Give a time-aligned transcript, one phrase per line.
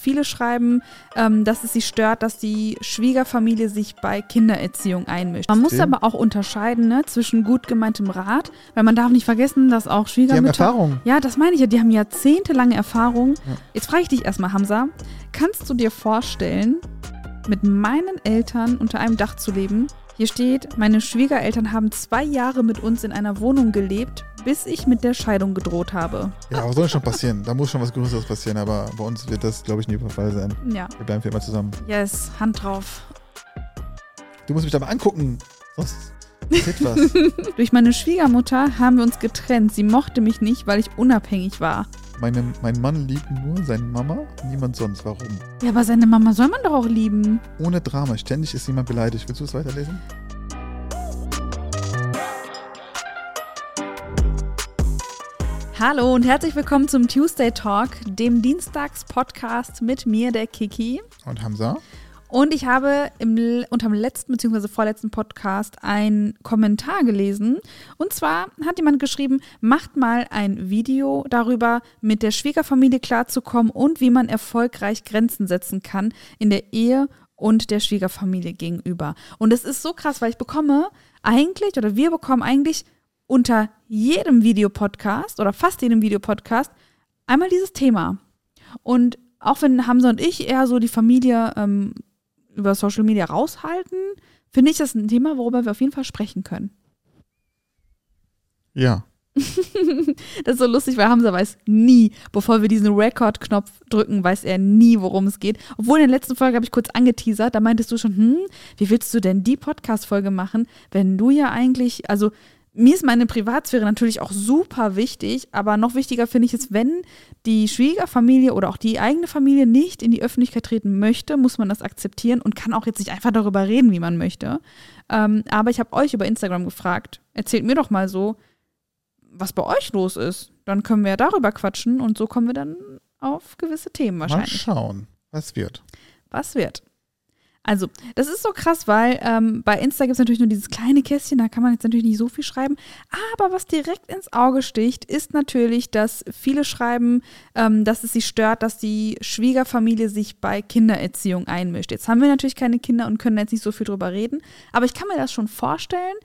[0.00, 0.82] viele schreiben,
[1.16, 5.48] ähm, dass es sie stört, dass die Schwiegerfamilie sich bei Kindererziehung einmischt.
[5.48, 5.94] Man muss Stimmt.
[5.94, 9.90] aber auch unterscheiden ne, zwischen gut gemeintem Rat, weil man darf nicht vergessen, dass auch
[9.90, 10.64] Die haben Schwiegermütter.
[10.64, 11.00] Erfahrung.
[11.04, 11.66] Ja, das meine ich ja.
[11.66, 13.34] Die haben jahrzehntelange Erfahrung.
[13.34, 13.56] Ja.
[13.74, 14.88] Jetzt frage ich dich erstmal, Hamza,
[15.32, 16.76] kannst du dir vorstellen,
[17.48, 19.86] mit meinen Eltern unter einem Dach zu leben?
[20.20, 24.86] Hier steht, meine Schwiegereltern haben zwei Jahre mit uns in einer Wohnung gelebt, bis ich
[24.86, 26.30] mit der Scheidung gedroht habe.
[26.50, 27.42] Ja, was soll schon passieren?
[27.42, 30.10] Da muss schon was Größeres passieren, aber bei uns wird das, glaube ich, nie der
[30.10, 30.54] Fall sein.
[30.74, 31.70] Ja, Wir bleiben für immer zusammen.
[31.86, 33.00] yes, Hand drauf.
[34.46, 35.38] Du musst mich aber angucken,
[35.76, 36.12] sonst
[36.50, 37.12] passiert was.
[37.56, 39.74] Durch meine Schwiegermutter haben wir uns getrennt.
[39.74, 41.86] Sie mochte mich nicht, weil ich unabhängig war.
[42.20, 45.06] Meine, mein Mann liebt nur seine Mama, niemand sonst.
[45.06, 45.26] Warum?
[45.62, 47.40] Ja, aber seine Mama soll man doch auch lieben.
[47.58, 48.18] Ohne Drama.
[48.18, 49.26] Ständig ist jemand beleidigt.
[49.26, 49.98] Willst du es weiterlesen?
[55.78, 61.00] Hallo und herzlich willkommen zum Tuesday Talk, dem Dienstags-Podcast mit mir, der Kiki.
[61.24, 61.78] Und Hamza?
[62.30, 64.68] Und ich habe im, unter dem letzten bzw.
[64.68, 67.58] vorletzten Podcast einen Kommentar gelesen.
[67.96, 74.00] Und zwar hat jemand geschrieben, macht mal ein Video darüber, mit der Schwiegerfamilie klarzukommen und
[74.00, 79.14] wie man erfolgreich Grenzen setzen kann in der Ehe und der Schwiegerfamilie gegenüber.
[79.38, 80.88] Und es ist so krass, weil ich bekomme
[81.22, 82.84] eigentlich oder wir bekommen eigentlich
[83.26, 86.70] unter jedem Videopodcast oder fast jedem Videopodcast
[87.26, 88.18] einmal dieses Thema.
[88.82, 91.94] Und auch wenn Hamza und ich eher so die Familie ähm,
[92.54, 93.98] über Social Media raushalten,
[94.50, 96.70] finde ich das ein Thema, worüber wir auf jeden Fall sprechen können.
[98.74, 99.04] Ja.
[100.44, 104.58] Das ist so lustig, weil Hamza weiß nie, bevor wir diesen Record-Knopf drücken, weiß er
[104.58, 105.58] nie, worum es geht.
[105.76, 108.36] Obwohl in der letzten Folge habe ich kurz angeteasert, da meintest du schon, hm,
[108.76, 112.30] wie willst du denn die Podcast-Folge machen, wenn du ja eigentlich, also
[112.72, 117.02] mir ist meine Privatsphäre natürlich auch super wichtig, aber noch wichtiger finde ich es, wenn
[117.44, 121.68] die Schwiegerfamilie oder auch die eigene Familie nicht in die Öffentlichkeit treten möchte, muss man
[121.68, 124.60] das akzeptieren und kann auch jetzt nicht einfach darüber reden, wie man möchte.
[125.08, 128.36] Ähm, aber ich habe euch über Instagram gefragt, erzählt mir doch mal so,
[129.20, 130.52] was bei euch los ist.
[130.64, 132.76] Dann können wir ja darüber quatschen und so kommen wir dann
[133.18, 134.62] auf gewisse Themen Mal wahrscheinlich.
[134.62, 135.82] schauen, was wird.
[136.30, 136.82] Was wird?
[137.62, 141.02] Also, das ist so krass, weil ähm, bei Insta gibt es natürlich nur dieses kleine
[141.02, 142.76] Kästchen, da kann man jetzt natürlich nicht so viel schreiben.
[143.34, 147.22] Aber was direkt ins Auge sticht, ist natürlich, dass viele schreiben,
[147.54, 151.90] ähm, dass es sie stört, dass die Schwiegerfamilie sich bei Kindererziehung einmischt.
[151.90, 154.40] Jetzt haben wir natürlich keine Kinder und können jetzt nicht so viel drüber reden.
[154.72, 156.16] Aber ich kann mir das schon vorstellen,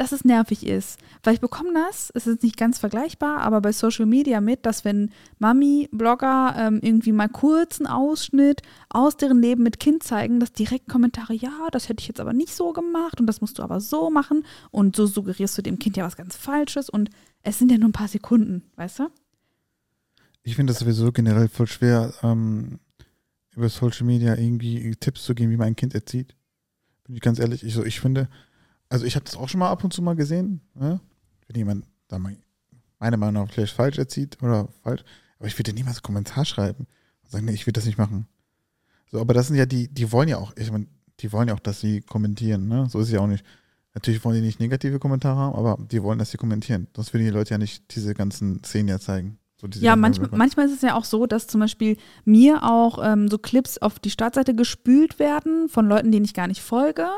[0.00, 0.98] dass es nervig ist.
[1.22, 4.82] Weil ich bekomme das, es ist nicht ganz vergleichbar, aber bei Social Media mit, dass
[4.82, 10.54] wenn Mami-Blogger ähm, irgendwie mal kurz einen Ausschnitt aus deren Leben mit Kind zeigen, dass
[10.54, 13.62] direkt Kommentare, ja, das hätte ich jetzt aber nicht so gemacht und das musst du
[13.62, 17.10] aber so machen und so suggerierst du dem Kind ja was ganz Falsches und
[17.42, 19.10] es sind ja nur ein paar Sekunden, weißt du?
[20.44, 22.78] Ich finde das sowieso generell voll schwer, ähm,
[23.54, 26.34] über Social Media irgendwie Tipps zu geben, wie man ein Kind erzieht.
[27.04, 27.62] Bin ich ganz ehrlich.
[27.62, 28.30] Ich, so, ich finde,
[28.90, 31.00] also ich habe das auch schon mal ab und zu mal gesehen, ne?
[31.46, 32.36] wenn jemand da mal
[32.98, 35.02] meiner Meinung nach vielleicht falsch erzieht oder falsch,
[35.38, 36.86] aber ich würde niemals einen Kommentar schreiben
[37.22, 38.26] und sagen, nee, ich will das nicht machen.
[39.10, 40.86] So, aber das sind ja die, die wollen ja auch, ich meine,
[41.20, 42.86] die wollen ja auch, dass sie kommentieren, ne?
[42.90, 43.44] So ist es ja auch nicht.
[43.94, 46.86] Natürlich wollen die nicht negative Kommentare haben, aber die wollen, dass sie kommentieren.
[46.94, 49.38] Sonst würden die Leute ja nicht diese ganzen Szenen ja zeigen.
[49.60, 53.28] So Ja, manchmal, manchmal ist es ja auch so, dass zum Beispiel mir auch ähm,
[53.28, 57.08] so Clips auf die Startseite gespült werden von Leuten, denen ich gar nicht folge.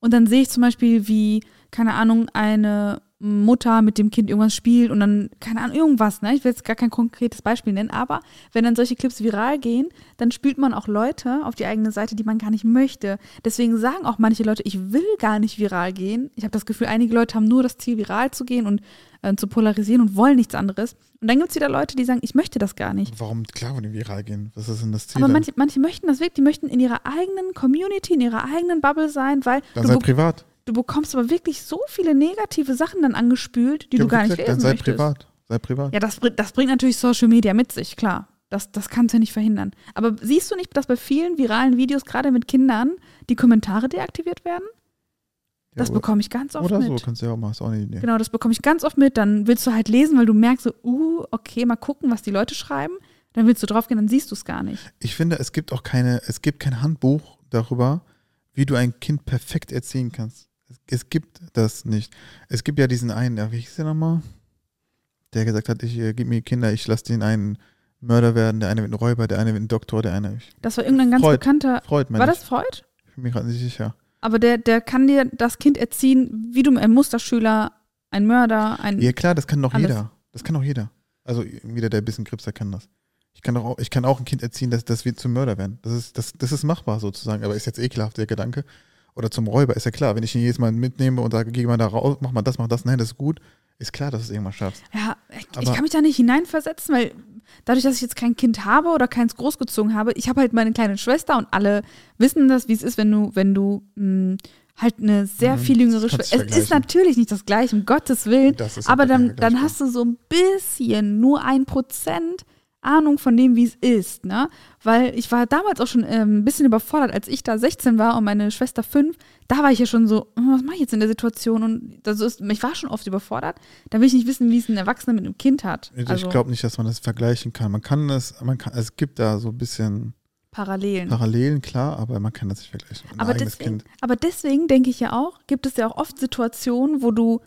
[0.00, 4.54] Und dann sehe ich zum Beispiel, wie, keine Ahnung, eine Mutter mit dem Kind irgendwas
[4.54, 6.34] spielt und dann, keine Ahnung, irgendwas, ne?
[6.34, 8.20] Ich will jetzt gar kein konkretes Beispiel nennen, aber
[8.52, 12.14] wenn dann solche Clips viral gehen, dann spült man auch Leute auf die eigene Seite,
[12.14, 13.18] die man gar nicht möchte.
[13.44, 16.30] Deswegen sagen auch manche Leute, ich will gar nicht viral gehen.
[16.36, 18.82] Ich habe das Gefühl, einige Leute haben nur das Ziel, viral zu gehen und
[19.22, 20.94] äh, zu polarisieren und wollen nichts anderes.
[21.20, 23.18] Und dann gibt es wieder Leute, die sagen, ich möchte das gar nicht.
[23.18, 24.52] Warum, klar, wollen die viral gehen?
[24.54, 25.22] Was ist denn das Ziel?
[25.22, 28.80] Aber manche, manche möchten das wirklich, die möchten in ihrer eigenen Community, in ihrer eigenen
[28.80, 30.44] Bubble sein, weil dann sei privat.
[30.68, 34.36] Du bekommst aber wirklich so viele negative Sachen dann angespült, die Ja, du gar nicht
[34.36, 34.96] lesen Dann sei möchtest.
[34.98, 35.26] privat.
[35.48, 35.92] Sei privat.
[35.94, 38.28] Ja, das, bringt- das bringt natürlich Social Media mit sich, klar.
[38.50, 39.72] Das, das kannst du ja nicht verhindern.
[39.94, 42.92] Aber siehst du nicht, dass bei vielen viralen Videos, gerade mit Kindern,
[43.28, 44.64] die Kommentare deaktiviert werden?
[45.74, 46.88] Das ja, bekomme ich ganz oft Oder mit.
[46.88, 47.52] so, kannst du ja auch machen.
[47.52, 48.00] Ist auch eine Idee.
[48.00, 49.16] Genau, das bekomme ich ganz oft mit.
[49.16, 52.30] Dann willst du halt lesen, weil du merkst so, uh, okay, mal gucken, was die
[52.30, 52.94] Leute schreiben.
[53.34, 54.92] Dann willst du draufgehen, dann siehst du es gar nicht.
[54.98, 58.00] Ich finde, es gibt auch keine, es gibt kein Handbuch darüber,
[58.54, 60.47] wie du ein Kind perfekt erziehen kannst.
[60.86, 62.12] Es, gibt das nicht.
[62.48, 64.22] Es gibt ja diesen einen, wie hieß der nochmal?
[65.34, 67.58] Der gesagt hat, ich äh, gib mir Kinder, ich lasse den einen
[68.00, 70.36] Mörder werden, der eine wird ein Räuber, der eine wird ein Doktor, der eine.
[70.36, 71.38] Ich, Das war irgendein ganz Freud.
[71.38, 71.82] bekannter.
[71.84, 72.26] Freud, War ich.
[72.26, 72.82] das Freud?
[73.06, 73.94] Ich bin mir gerade nicht sicher.
[74.20, 77.72] Aber der, der kann dir das Kind erziehen, wie du ein Musterschüler,
[78.10, 79.00] ein Mörder, ein.
[79.00, 79.88] Ja, klar, das kann doch Alles.
[79.88, 80.10] jeder.
[80.32, 80.90] Das kann doch jeder.
[81.24, 82.88] Also jeder, der ein bisschen Krebs hat, kann das.
[83.34, 85.78] Ich kann auch, ich kann auch ein Kind erziehen, dass, dass wir zum Mörder werden.
[85.82, 88.64] Das ist, das, das ist machbar sozusagen, aber ist jetzt ekelhaft, der Gedanke.
[89.18, 90.14] Oder zum Räuber, ist ja klar.
[90.14, 92.56] Wenn ich ihn jedes Mal mitnehme und sage, geh mal da raus, mach mal das,
[92.58, 93.40] mach das, nein, das ist gut,
[93.80, 94.82] ist klar, dass du es irgendwann schaffst.
[94.94, 97.12] Ja, ich, ich kann mich da nicht hineinversetzen, weil
[97.64, 100.72] dadurch, dass ich jetzt kein Kind habe oder keins großgezogen habe, ich habe halt meine
[100.72, 101.82] kleine Schwester und alle
[102.16, 104.36] wissen das, wie es ist, wenn du, wenn du mh,
[104.76, 106.36] halt eine sehr Mhm, viel jüngere Schwester.
[106.48, 108.54] Es ist natürlich nicht das gleiche, um Gottes Willen.
[108.86, 112.44] Aber dann, dann hast du so ein bisschen, nur ein Prozent
[112.80, 114.48] Ahnung von dem, wie es ist, ne?
[114.82, 118.16] Weil ich war damals auch schon ähm, ein bisschen überfordert, als ich da 16 war
[118.16, 119.16] und meine Schwester 5,
[119.48, 121.62] da war ich ja schon so, hm, was mache ich jetzt in der Situation?
[121.62, 123.56] Und das ist, ich war schon oft überfordert.
[123.90, 125.90] Da will ich nicht wissen, wie es ein Erwachsener mit einem Kind hat.
[125.96, 127.72] Ich Also glaube nicht, dass man das vergleichen kann.
[127.72, 130.14] Man kann das, man kann, es gibt da so ein bisschen
[130.50, 131.08] Parallelen.
[131.08, 133.08] Parallelen, klar, aber man kann das nicht vergleichen.
[133.12, 133.84] Ein Aber deswegen, Kind.
[134.00, 137.40] aber deswegen denke ich ja auch, gibt es ja auch oft Situationen, wo du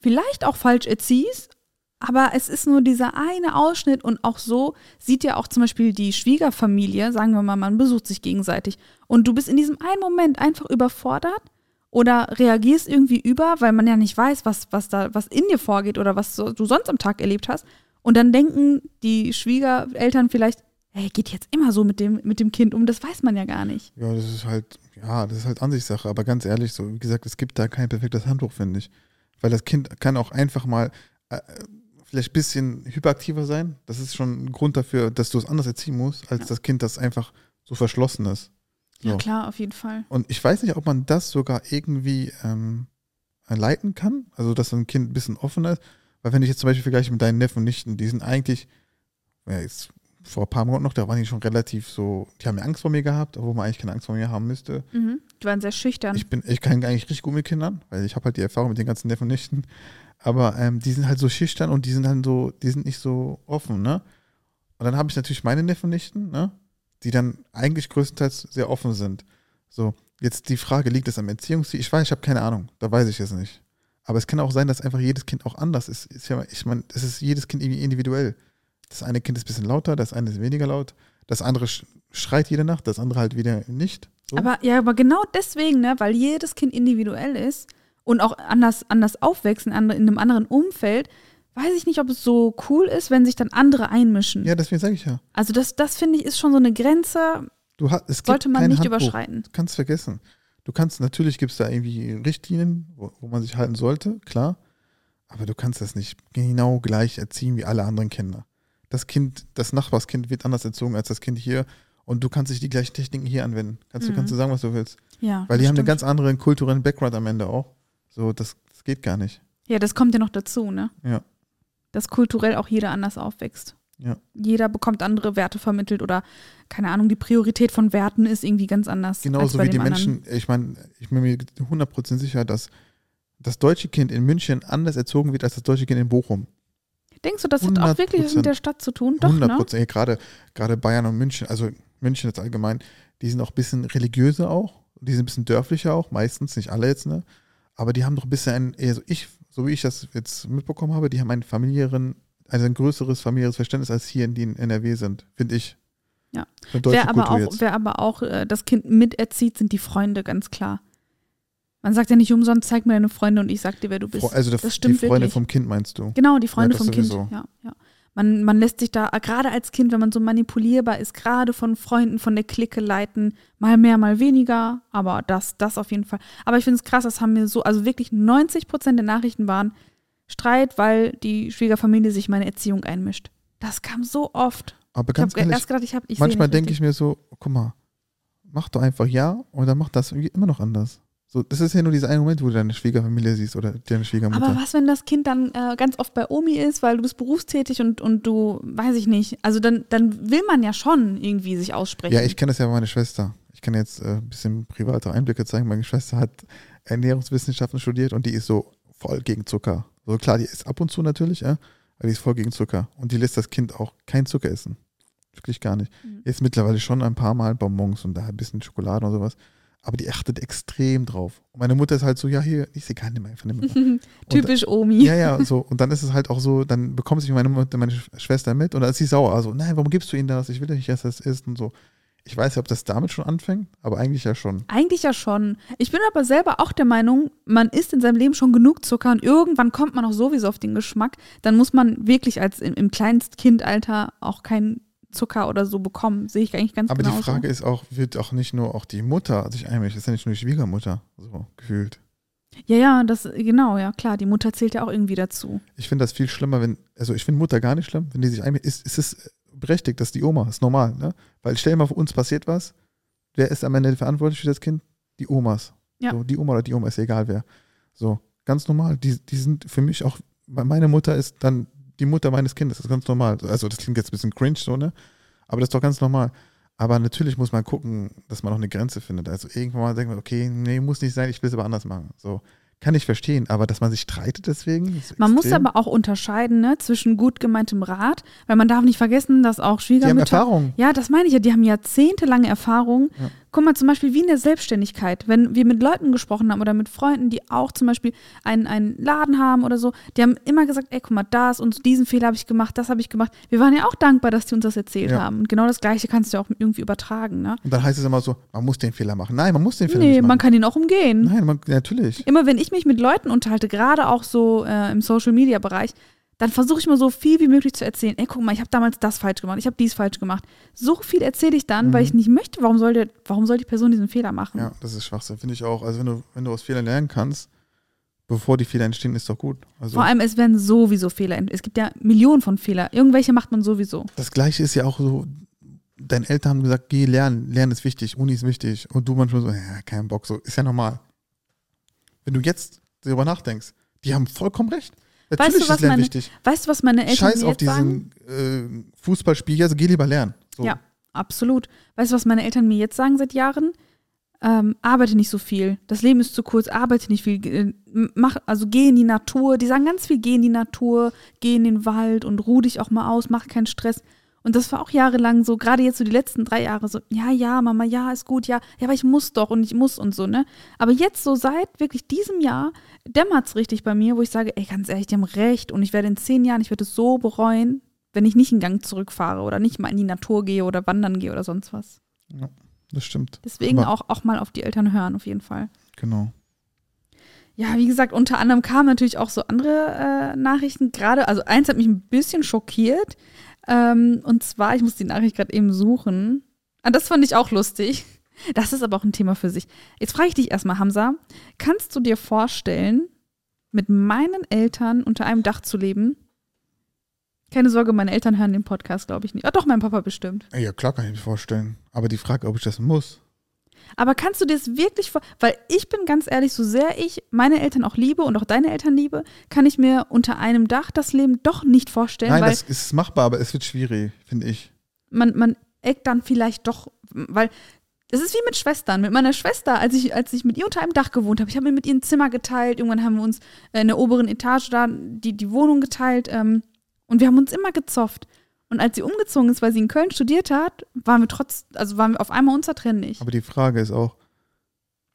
[0.00, 1.55] vielleicht auch falsch erziehst,
[1.98, 5.92] aber es ist nur dieser eine Ausschnitt und auch so sieht ja auch zum Beispiel
[5.92, 10.00] die Schwiegerfamilie, sagen wir mal, man besucht sich gegenseitig und du bist in diesem einen
[10.00, 11.42] Moment einfach überfordert
[11.90, 15.58] oder reagierst irgendwie über, weil man ja nicht weiß, was, was da, was in dir
[15.58, 17.64] vorgeht oder was du sonst am Tag erlebt hast.
[18.02, 22.52] Und dann denken die Schwiegereltern vielleicht, hey, geht jetzt immer so mit dem, mit dem
[22.52, 23.92] Kind um, das weiß man ja gar nicht.
[23.96, 26.08] Ja, das ist halt, ja, das ist halt Ansichtssache.
[26.08, 28.90] Aber ganz ehrlich, so wie gesagt, es gibt da kein perfektes Handbuch, finde ich.
[29.40, 30.90] Weil das Kind kann auch einfach mal
[31.30, 31.40] äh,
[32.06, 33.76] vielleicht ein bisschen hyperaktiver sein.
[33.86, 36.46] Das ist schon ein Grund dafür, dass du es anders erziehen musst, als Ja.
[36.46, 37.32] das Kind, das einfach
[37.64, 38.50] so verschlossen ist.
[39.02, 39.10] So.
[39.10, 40.04] Ja, klar, auf jeden Fall.
[40.08, 42.86] Und ich weiß nicht, ob man das sogar irgendwie ähm,
[43.48, 44.26] leiten kann.
[44.36, 45.82] Also, dass ein Kind ein bisschen offener ist.
[46.22, 48.68] Weil, wenn ich jetzt zum Beispiel vergleiche mit deinen Neffen und Nichten, die sind eigentlich,
[49.46, 49.90] ja, jetzt
[50.22, 52.82] vor ein paar Monaten noch, da waren die schon relativ so, die haben ja Angst
[52.82, 54.82] vor mir gehabt, obwohl man eigentlich keine Angst vor mir haben müsste.
[54.92, 55.20] Mhm.
[55.40, 56.16] Die waren sehr schüchtern.
[56.16, 58.70] Ich bin, ich kann eigentlich richtig gut mit Kindern, weil ich habe halt die Erfahrung
[58.70, 59.62] mit den ganzen Neffen und Nichten.
[60.18, 62.98] Aber ähm, die sind halt so schüchtern und die sind dann so, die sind nicht
[62.98, 64.02] so offen, ne?
[64.78, 66.50] Und dann habe ich natürlich meine Neffen Nichten, ne?
[67.02, 69.24] Die dann eigentlich größtenteils sehr offen sind.
[69.68, 71.80] So, jetzt die Frage, liegt es am Erziehungsstil?
[71.80, 73.62] Ich weiß, ich habe keine Ahnung, da weiß ich es nicht.
[74.04, 76.06] Aber es kann auch sein, dass einfach jedes Kind auch anders ist.
[76.06, 78.36] ist ja, ich meine, es ist jedes Kind irgendwie individuell.
[78.88, 80.94] Das eine Kind ist ein bisschen lauter, das eine ist weniger laut,
[81.26, 84.08] das andere sch schreit jede Nacht, das andere halt wieder nicht.
[84.30, 84.36] So.
[84.36, 87.68] Aber ja, aber genau deswegen, ne, weil jedes Kind individuell ist
[88.06, 91.08] und auch anders, anders aufwächst in, einem anderen Umfeld,
[91.54, 94.44] weiß ich nicht, ob es so cool ist, wenn sich dann andere einmischen.
[94.44, 95.20] ja, deswegen sage ich ja.
[95.32, 97.48] Also das, das finde ich ist schon so eine Grenze,
[97.78, 98.86] Du hast, es sollte man nicht Handbuch.
[98.86, 99.42] überschreiten.
[99.42, 100.20] Du kannst vergessen.
[100.64, 104.56] Du kannst, natürlich gibt es da irgendwie Richtlinien, wo, wo man sich halten sollte, klar.
[105.28, 108.46] Aber du kannst das nicht genau gleich erziehen wie alle anderen Kinder.
[108.88, 111.66] Das Kind, das Nachbarskind wird anders erzogen als das Kind hier
[112.04, 113.78] und du kannst nicht die gleichen Techniken hier anwenden.
[113.90, 114.12] Kannst, Mhm.
[114.12, 114.96] du, kannst du sagen, was du willst.
[115.20, 115.88] Ja, Weil die haben einen stimmt.
[115.88, 117.74] ganz anderen kulturellen Background am Ende auch.
[118.16, 119.42] So, das, das geht gar nicht.
[119.68, 120.90] Ja, das kommt ja noch dazu, ne?
[121.04, 121.22] Ja.
[121.92, 123.76] Dass kulturell auch jeder anders aufwächst.
[123.98, 124.16] Ja.
[124.32, 126.22] Jeder bekommt andere Werte vermittelt oder,
[126.70, 129.20] keine Ahnung, die Priorität von Werten ist irgendwie ganz anders.
[129.22, 130.12] Genauso bei wie die dem anderen.
[130.20, 132.70] Menschen, ich meine, ich bin mir 100% sicher, dass
[133.38, 136.46] das deutsche Kind in München anders erzogen wird als das deutsche Kind in Bochum.
[137.22, 138.36] Denkst du, das hat auch wirklich was 100%.
[138.36, 139.16] mit der Stadt zu tun?
[139.20, 139.56] Doch, 100 ne?
[139.56, 139.80] Prozent.
[139.80, 140.18] Ja, gerade,
[140.54, 141.70] gerade Bayern und München, also
[142.00, 142.80] München jetzt allgemein,
[143.20, 144.80] die sind auch ein bisschen religiöser auch.
[145.00, 147.22] Die sind ein bisschen dörflicher auch, meistens, nicht alle jetzt, ne?
[147.76, 150.48] Aber die haben doch ein bisschen ein, eher so ich, so wie ich das jetzt
[150.48, 152.16] mitbekommen habe, die haben einen familiären,
[152.48, 155.76] also ein größeres familiäres Verständnis als hier in die in NRW sind, finde ich.
[156.32, 156.46] Ja.
[156.72, 160.80] Wer aber, auch, wer aber auch äh, das Kind miterzieht, sind die Freunde, ganz klar.
[161.82, 164.08] Man sagt ja nicht umsonst, zeig mir deine Freunde und ich sag dir, wer du
[164.08, 164.32] bist.
[164.34, 165.32] Also das die stimmt Freunde wirklich.
[165.32, 166.12] vom Kind meinst du?
[166.14, 167.12] Genau, die Freunde Ja, vom Kind.
[167.12, 167.72] Ja, ja.
[168.16, 171.76] Man, man lässt sich da, gerade als Kind, wenn man so manipulierbar ist, gerade von
[171.76, 176.18] Freunden, von der Clique leiten, mal mehr, mal weniger, aber das, das auf jeden Fall.
[176.46, 179.46] Aber ich finde es krass, das haben mir so, also wirklich 90 Prozent der Nachrichten
[179.46, 179.74] waren
[180.26, 183.30] Streit, weil die Schwiegerfamilie sich in meine Erziehung einmischt.
[183.58, 184.76] Das kam so oft.
[184.94, 187.18] Aber Ich ganz habe ehrlich, erst gedacht, ich habe ich manchmal denke ich mir so,
[187.38, 187.74] guck mal,
[188.44, 191.02] mach doch einfach ja und dann mach das irgendwie immer noch anders.
[191.28, 194.04] So, das ist ja nur dieser eine Moment, wo du deine Schwiegerfamilie siehst oder deine
[194.04, 194.46] Schwiegermutter.
[194.46, 197.16] Aber was, wenn das Kind dann äh, ganz oft bei Omi ist, weil du bist
[197.16, 201.56] berufstätig und, und du, weiß ich nicht, also dann, dann will man ja schon irgendwie
[201.56, 202.14] sich aussprechen.
[202.14, 203.34] Ja, ich kenne das ja bei meiner Schwester.
[203.52, 205.66] Ich kann jetzt äh, ein bisschen private Einblicke zeigen.
[205.66, 206.30] Meine Schwester hat
[206.84, 209.86] Ernährungswissenschaften studiert und die ist so voll gegen Zucker.
[210.06, 211.58] So klar, die isst ab und zu natürlich, ja,
[211.98, 212.88] aber die ist voll gegen Zucker.
[212.96, 214.76] Und die lässt das Kind auch kein Zucker essen.
[215.34, 215.90] Wirklich gar nicht.
[216.04, 216.22] Mhm.
[216.24, 219.36] Jetzt mittlerweile schon ein paar Mal Bonbons und da ein bisschen Schokolade und sowas.
[219.86, 221.40] Aber die achtet extrem drauf.
[221.52, 224.06] Und meine Mutter ist halt so, ja, hier, ich sehe nimm einfach, nimm einfach.
[224.28, 225.04] Typisch Omi.
[225.04, 225.58] Ja, ja, so.
[225.58, 228.52] Und dann ist es halt auch so, dann bekommt sich meine Mutter, meine Sch- Schwester
[228.54, 229.32] mit und dann ist sie sauer.
[229.32, 230.48] Also, nein, warum gibst du ihnen das?
[230.48, 231.72] Ich will nicht, dass das ist und so.
[232.28, 234.64] Ich weiß nicht, ob das damit schon anfängt, aber eigentlich ja schon.
[234.66, 235.58] Eigentlich ja schon.
[235.78, 239.12] Ich bin aber selber auch der Meinung, man isst in seinem Leben schon genug Zucker
[239.12, 241.16] und irgendwann kommt man auch sowieso auf den Geschmack.
[241.42, 246.28] Dann muss man wirklich als im, im Kleinstkindalter auch kein Zucker oder so bekommen.
[246.28, 247.16] Sehe ich eigentlich ganz Aber genau.
[247.16, 250.06] die Frage ist auch, wird auch nicht nur auch die Mutter sich einmischen, das ist
[250.06, 252.00] ja nicht nur die Schwiegermutter, so gefühlt.
[252.64, 254.16] Ja, ja, das, genau, ja, klar.
[254.16, 255.60] Die Mutter zählt ja auch irgendwie dazu.
[255.76, 258.28] Ich finde das viel schlimmer, wenn, also ich finde Mutter gar nicht schlimm, wenn die
[258.28, 261.14] sich einmischen, ist, ist es berechtigt, dass die Oma, ist normal, ne?
[261.42, 262.74] Weil stell dir mal, vor uns passiert was,
[263.34, 264.82] wer ist am Ende verantwortlich für das Kind?
[265.18, 265.72] Die Omas.
[265.98, 266.12] Ja.
[266.12, 267.44] So, die Oma oder die Oma, ist egal wer.
[267.92, 268.96] So, ganz normal.
[268.96, 271.66] Die, die sind für mich auch, meine Mutter ist dann
[271.98, 273.38] die Mutter meines Kindes, das ist ganz normal.
[273.48, 274.92] Also das klingt jetzt ein bisschen cringe so, ne?
[275.48, 276.30] Aber das ist doch ganz normal.
[276.78, 279.28] Aber natürlich muss man gucken, dass man auch eine Grenze findet.
[279.28, 281.84] Also irgendwann mal denkt man, okay, nee, muss nicht sein, ich will es aber anders
[281.86, 282.10] machen.
[282.18, 282.42] So,
[282.80, 283.48] kann ich verstehen.
[283.48, 284.98] Aber dass man sich streitet deswegen.
[284.98, 285.66] ist Man muss extrem.
[285.66, 289.64] aber auch unterscheiden ne, zwischen gut gemeintem Rat, weil man darf nicht vergessen, dass auch
[289.64, 290.36] Die haben Schwiegermütter.
[290.36, 290.74] Erfahrung.
[290.76, 291.38] Ja, das meine ich ja.
[291.38, 293.08] Die haben jahrzehntelange Erfahrung.
[293.18, 293.30] Ja.
[293.56, 295.26] Guck mal, zum Beispiel wie in der Selbstständigkeit.
[295.28, 298.12] Wenn wir mit Leuten gesprochen haben oder mit Freunden, die auch zum Beispiel
[298.44, 301.86] einen, einen Laden haben oder so, die haben immer gesagt, ey, guck mal, das und
[301.86, 303.32] diesen Fehler habe ich gemacht, das habe ich gemacht.
[303.48, 305.22] Wir waren ja auch dankbar, dass die uns das erzählt Ja.
[305.22, 305.38] haben.
[305.38, 307.40] Und genau das Gleiche kannst du ja auch irgendwie übertragen.
[307.40, 307.56] Ne?
[307.64, 309.36] Und dann heißt es immer so, man muss den Fehler machen.
[309.36, 310.28] Nein, man muss den Fehler Nee, nicht machen.
[310.28, 311.22] man kann ihn auch umgehen.
[311.22, 312.26] Nein, man, natürlich.
[312.26, 315.92] Immer wenn ich mich mit Leuten unterhalte, gerade auch so äh, im Social-Media-Bereich,
[316.38, 318.14] dann versuche ich mal so viel wie möglich zu erzählen.
[318.18, 320.44] Ey, guck mal, ich habe damals das falsch gemacht, ich habe dies falsch gemacht.
[320.74, 323.64] So viel erzähle ich dann, weil ich nicht möchte, warum soll, der, warum soll die
[323.64, 324.58] Person diesen Fehler machen?
[324.58, 324.66] Mhm.
[324.66, 325.82] Ja, das ist Schwachsinn, finde ich auch.
[325.82, 327.48] Also wenn du, wenn du aus Fehlern lernen kannst,
[328.28, 329.56] bevor die Fehler entstehen, ist doch gut.
[329.78, 331.40] Also Vor allem, es werden sowieso Fehler.
[331.50, 332.88] Es gibt ja Millionen von Fehlern.
[332.92, 334.04] Irgendwelche macht man sowieso.
[334.16, 335.26] das Gleiche ist ja auch so,
[335.98, 338.88] deine Eltern haben gesagt, geh lernen, lernen ist wichtig, Uni ist wichtig.
[338.92, 341.00] Und du manchmal so, ja, kein Bock, so, ist ja normal.
[342.24, 343.72] Wenn du jetzt darüber nachdenkst,
[344.04, 344.92] die haben vollkommen recht.
[345.30, 346.30] Natürlich Weißt du, ist was Lernen meine- wichtig.
[346.44, 350.34] Weißt du, was meine Eltern Scheiß mir auf diesen äh, Fußballspiel, also geh lieber lernen.
[350.56, 350.64] So.
[350.64, 350.78] Ja,
[351.12, 351.68] absolut.
[351.96, 353.72] Weißt du, was meine Eltern mir jetzt sagen seit Jahren?
[354.42, 355.78] Ähm, arbeite nicht so viel.
[355.86, 357.44] Das Leben ist zu kurz, arbeite nicht viel.
[357.46, 357.72] Äh,
[358.14, 359.56] Mach, also geh in die Natur.
[359.56, 362.78] Die sagen ganz viel, geh in die Natur, geh in den Wald und ruh dich
[362.78, 364.02] auch mal aus, mach keinen Stress.
[364.42, 367.32] Und das war auch jahrelang so, gerade jetzt so die letzten drei Jahre so, ja,
[367.32, 370.14] ja, Mama, ja, ist gut, ja, ja, aber ich muss doch und ich muss und
[370.14, 370.44] so, ne?
[370.78, 372.72] Aber jetzt so seit wirklich diesem Jahr
[373.08, 375.92] dämmert's richtig bei mir, wo ich sage, ey, ganz ehrlich, die haben recht und ich
[375.92, 377.82] werde in zehn Jahren, ich werde es so bereuen,
[378.12, 381.18] wenn ich nicht einen Gang zurückfahre oder nicht mal in die Natur gehe oder wandern
[381.18, 382.00] gehe oder sonst was.
[382.92, 383.40] Das stimmt.
[383.44, 385.68] Deswegen Aber- auch, auch mal auf die Eltern hören, auf jeden Fall.
[385.96, 386.32] Genau.
[387.58, 390.92] Ja, wie gesagt, unter anderem kamen natürlich auch so andere äh, Nachrichten.
[390.92, 393.16] Gerade, also eins hat mich ein bisschen schockiert.
[393.66, 396.44] Ähm, und zwar, ich muss die Nachricht gerade eben suchen.
[396.82, 398.04] Ah, das fand ich auch lustig.
[398.54, 399.66] Das ist aber auch ein Thema für sich.
[399.98, 401.14] Jetzt frage ich dich erstmal, Hamza,
[401.58, 403.08] kannst du dir vorstellen,
[403.72, 406.16] mit meinen Eltern unter einem Dach zu leben?
[407.52, 409.44] Keine Sorge, meine Eltern hören den Podcast, glaube ich nicht.
[409.46, 410.46] Ah, doch, mein Papa bestimmt.
[410.54, 411.76] Ja, klar kann ich mir vorstellen.
[411.92, 413.20] Aber die Frage, ob ich das muss.
[413.94, 417.22] Aber kannst du dir das wirklich vor, weil ich bin ganz ehrlich, so sehr ich
[417.30, 420.90] meine Eltern auch liebe und auch deine Eltern liebe, kann ich mir unter einem Dach
[420.90, 424.72] das Leben doch nicht vorstellen, Nein, das ist machbar, aber es wird schwierig, finde ich.
[425.10, 427.48] man, man eckt dann vielleicht doch, weil
[428.10, 429.00] es ist wie mit Schwestern.
[429.00, 431.56] Mit meiner Schwester, als ich, als ich mit ihr unter einem Dach gewohnt habe, ich
[431.56, 433.40] habe mir mit ihr ein Zimmer geteilt, irgendwann haben wir uns
[433.72, 436.62] äh, in der oberen Etage da die, die Wohnung geteilt ähm,
[437.06, 438.26] und wir haben uns immer gezofft.
[438.68, 441.96] Und als sie umgezogen ist, weil sie in Köln studiert hat, waren wir trotz, also
[441.96, 443.20] waren wir auf einmal unzertrennlich.
[443.20, 444.16] Aber die Frage ist auch,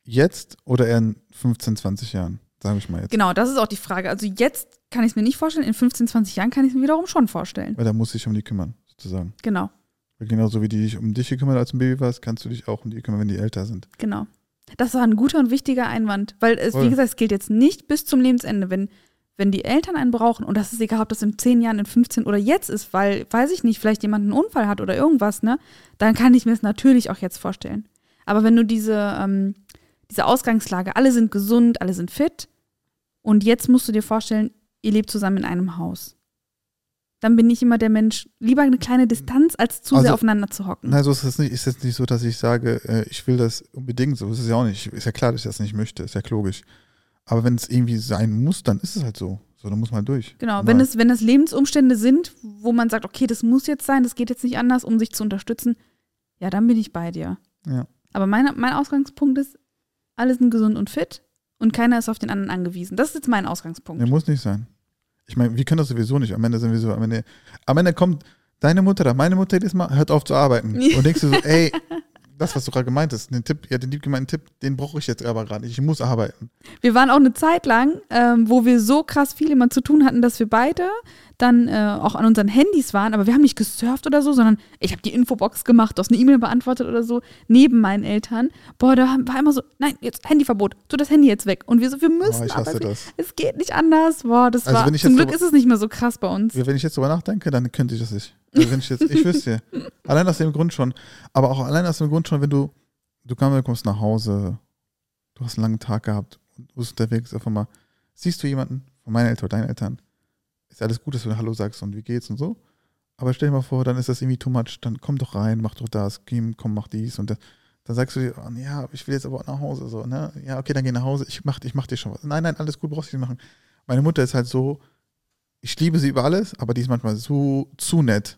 [0.03, 2.39] jetzt oder eher in 15, 20 Jahren?
[2.61, 3.11] Sage ich mal jetzt.
[3.11, 4.09] Genau, das ist auch die Frage.
[4.09, 6.75] Also jetzt kann ich es mir nicht vorstellen, in 15, 20 Jahren kann ich es
[6.75, 7.75] mir wiederum schon vorstellen.
[7.75, 9.33] Weil da muss ich um die kümmern, sozusagen.
[9.41, 9.69] Genau,
[10.27, 12.67] genauso wie die dich um dich gekümmert als du ein Baby warst, kannst du dich
[12.67, 13.87] auch um die kümmern, wenn die älter sind.
[13.97, 14.27] genau.
[14.77, 16.85] Das war ein guter und wichtiger Einwand, weil es, Voll.
[16.85, 18.69] wie gesagt, es gilt jetzt nicht bis zum Lebensende.
[18.69, 18.87] Wenn,
[19.35, 21.85] wenn die Eltern einen brauchen, und das ist egal, ob das in 10 Jahren, in
[21.85, 25.43] 15 oder jetzt ist, weil, weiß ich nicht, vielleicht jemand einen Unfall hat oder irgendwas,
[25.43, 25.57] ne,
[25.97, 27.87] dann kann ich mir es natürlich auch jetzt vorstellen.
[28.25, 29.55] Aber wenn du diese, ähm,
[30.09, 32.47] diese Ausgangslage, alle sind gesund, alle sind fit,
[33.23, 34.51] und jetzt musst du dir vorstellen,
[34.81, 36.15] ihr lebt zusammen in einem Haus.
[37.21, 40.49] Dann bin ich immer der Mensch, lieber eine kleine Distanz, als zu Also- sehr aufeinander
[40.49, 40.89] zu hocken.
[40.89, 41.51] Nein, so ist es nicht.
[41.53, 44.17] Ist jetzt nicht so, dass ich sage, äh, ich will das unbedingt.
[44.17, 44.87] So ist es ja auch nicht.
[44.87, 46.03] Ist ja klar, dass ich das nicht möchte.
[46.03, 46.63] Ist ja logisch.
[47.25, 49.39] Aber wenn es irgendwie sein muss, dann ist es halt so.
[49.55, 50.35] So, dann muss man durch.
[50.39, 54.01] Genau, wenn es, wenn es Lebensumstände sind, wo man sagt, okay, das muss jetzt sein,
[54.01, 55.75] das geht jetzt nicht anders, um sich zu unterstützen,
[56.39, 57.37] ja, dann bin ich bei dir.
[57.67, 57.85] Ja.
[58.11, 59.59] Aber meine, mein Ausgangspunkt ist,
[60.15, 61.21] alle sind gesund und fit
[61.59, 62.97] und keiner ist auf den anderen angewiesen.
[62.97, 64.01] Das ist jetzt mein Ausgangspunkt.
[64.01, 64.65] Nee, muss nicht sein.
[65.31, 66.33] Ich meine, wir können das sowieso nicht.
[66.33, 67.23] Am Ende sind wir so, am Ende,
[67.65, 68.25] am Ende kommt
[68.59, 70.75] deine Mutter oder meine Mutter jedes Mal, hört auf zu arbeiten.
[70.75, 71.71] Und denkst du so, ey,
[72.37, 74.99] das, was du gerade gemeint hast, den Tipp, ja, den lieb gemeinten Tipp, den brauche
[74.99, 75.71] ich jetzt aber gerade nicht.
[75.71, 76.49] Ich muss arbeiten.
[76.81, 80.03] Wir waren auch eine Zeit lang, ähm, wo wir so krass viel immer zu tun
[80.03, 80.89] hatten, dass wir beide
[81.41, 84.57] dann äh, auch an unseren Handys waren, aber wir haben nicht gesurft oder so, sondern
[84.79, 88.49] ich habe die Infobox gemacht, du hast eine E-Mail beantwortet oder so, neben meinen Eltern.
[88.77, 91.63] Boah, da war immer so, nein, jetzt Handyverbot, tu das Handy jetzt weg.
[91.65, 93.13] Und wir so, wir müssen, Oh, ich aber hasse es, das.
[93.17, 94.23] es geht nicht anders.
[94.23, 96.55] Boah, das Also war, zum Glück ist es nicht mehr so krass bei uns.
[96.55, 98.35] Wenn ich jetzt drüber nachdenke, dann könnte ich das nicht.
[98.55, 99.61] Also wenn ich jetzt, ich wüsste.
[100.07, 100.93] Allein aus dem Grund schon.
[101.33, 102.69] Aber auch allein aus dem Grund schon, wenn du,
[103.23, 104.57] du kommst nach Hause,
[105.35, 107.67] du hast einen langen Tag gehabt und du bist unterwegs, auf einmal
[108.13, 110.01] siehst du jemanden von meinen Eltern oder deinen Eltern,
[110.71, 112.57] ist alles gut, dass du Hallo sagst und wie geht's und so.
[113.17, 115.61] Aber stell dir mal vor, dann ist das irgendwie too much, dann komm doch rein,
[115.61, 117.37] mach doch das, komm, komm mach dies und das.
[117.83, 120.31] Dann sagst du dir, oh, ja, ich will jetzt aber auch nach Hause, so, ne?
[120.45, 122.23] Ja, okay, dann geh nach Hause, ich mach, ich mach dir schon was.
[122.23, 123.39] Nein, nein, alles gut, brauchst du nicht machen.
[123.87, 124.79] Meine Mutter ist halt so,
[125.61, 128.37] ich liebe sie über alles, aber die ist manchmal so zu nett.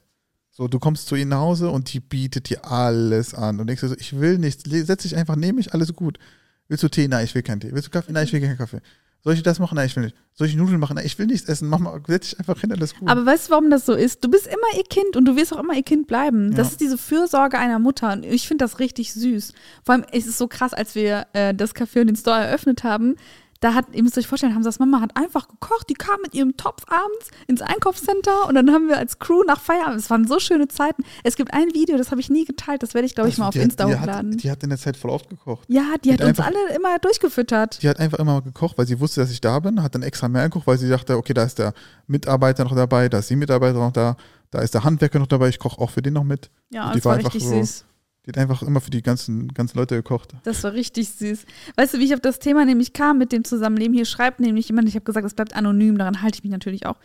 [0.51, 3.59] So, du kommst zu ihr nach Hause und die bietet dir alles an.
[3.59, 6.19] Und denkst dir so, ich will nichts, setz dich einfach neben mich, alles gut.
[6.67, 7.07] Willst du Tee?
[7.07, 7.71] Nein, ich will keinen Tee.
[7.71, 8.11] Willst du Kaffee?
[8.11, 8.81] Nein, ich will keinen Kaffee.
[9.23, 9.75] Soll ich das machen?
[9.75, 10.15] Nein, ich will nicht.
[10.33, 10.95] Soll ich Nudeln machen?
[10.97, 11.69] Nein, ich will nichts essen.
[11.69, 13.07] Mach mal, setz dich einfach hin, alles gut.
[13.09, 14.23] Aber weißt du, warum das so ist?
[14.23, 16.51] Du bist immer ihr Kind und du wirst auch immer ihr Kind bleiben.
[16.51, 16.71] Das Ja.
[16.73, 19.53] ist diese Fürsorge einer Mutter und ich finde das richtig süß.
[19.85, 22.83] Vor allem ist es so krass, als wir äh, das Café und den Store eröffnet
[22.83, 23.15] haben.
[23.63, 25.89] Da hat, ihr müsst euch vorstellen, Hamsas Mama hat einfach gekocht.
[25.89, 29.61] Die kam mit ihrem Topf abends ins Einkaufscenter und dann haben wir als Crew nach
[29.61, 29.99] Feierabend.
[29.99, 31.03] Es waren so schöne Zeiten.
[31.23, 32.83] Es gibt ein Video, das habe ich nie geteilt.
[32.83, 34.33] Das werde ich, glaube ich, Also, mal auf die Insta die hochladen.
[34.33, 35.63] Hat, die hat in der Zeit voll oft gekocht.
[35.69, 37.81] ja, die hat hat uns einfach- alle immer durchgefüttert.
[37.81, 40.27] Die hat einfach immer gekocht, weil sie wusste, dass ich da bin, hat dann extra
[40.27, 41.73] mehr gekocht, weil sie dachte, okay, da ist der
[42.07, 44.17] Mitarbeiter noch dabei, da ist die Mitarbeiter noch da,
[44.51, 46.49] da ist der Handwerker noch dabei, ich koche auch für den noch mit.
[46.69, 47.85] Ja, Die das war war richtig so- süß.
[48.25, 50.33] Die hat einfach immer für die ganzen, ganzen Leute gekocht.
[50.43, 51.45] Das war richtig süß.
[51.75, 53.93] Weißt du, wie ich auf das Thema nämlich kam mit dem Zusammenleben?
[53.93, 56.85] Hier schreibt nämlich jemand, ich habe gesagt, es bleibt anonym, daran halte ich mich natürlich
[56.85, 56.97] auch.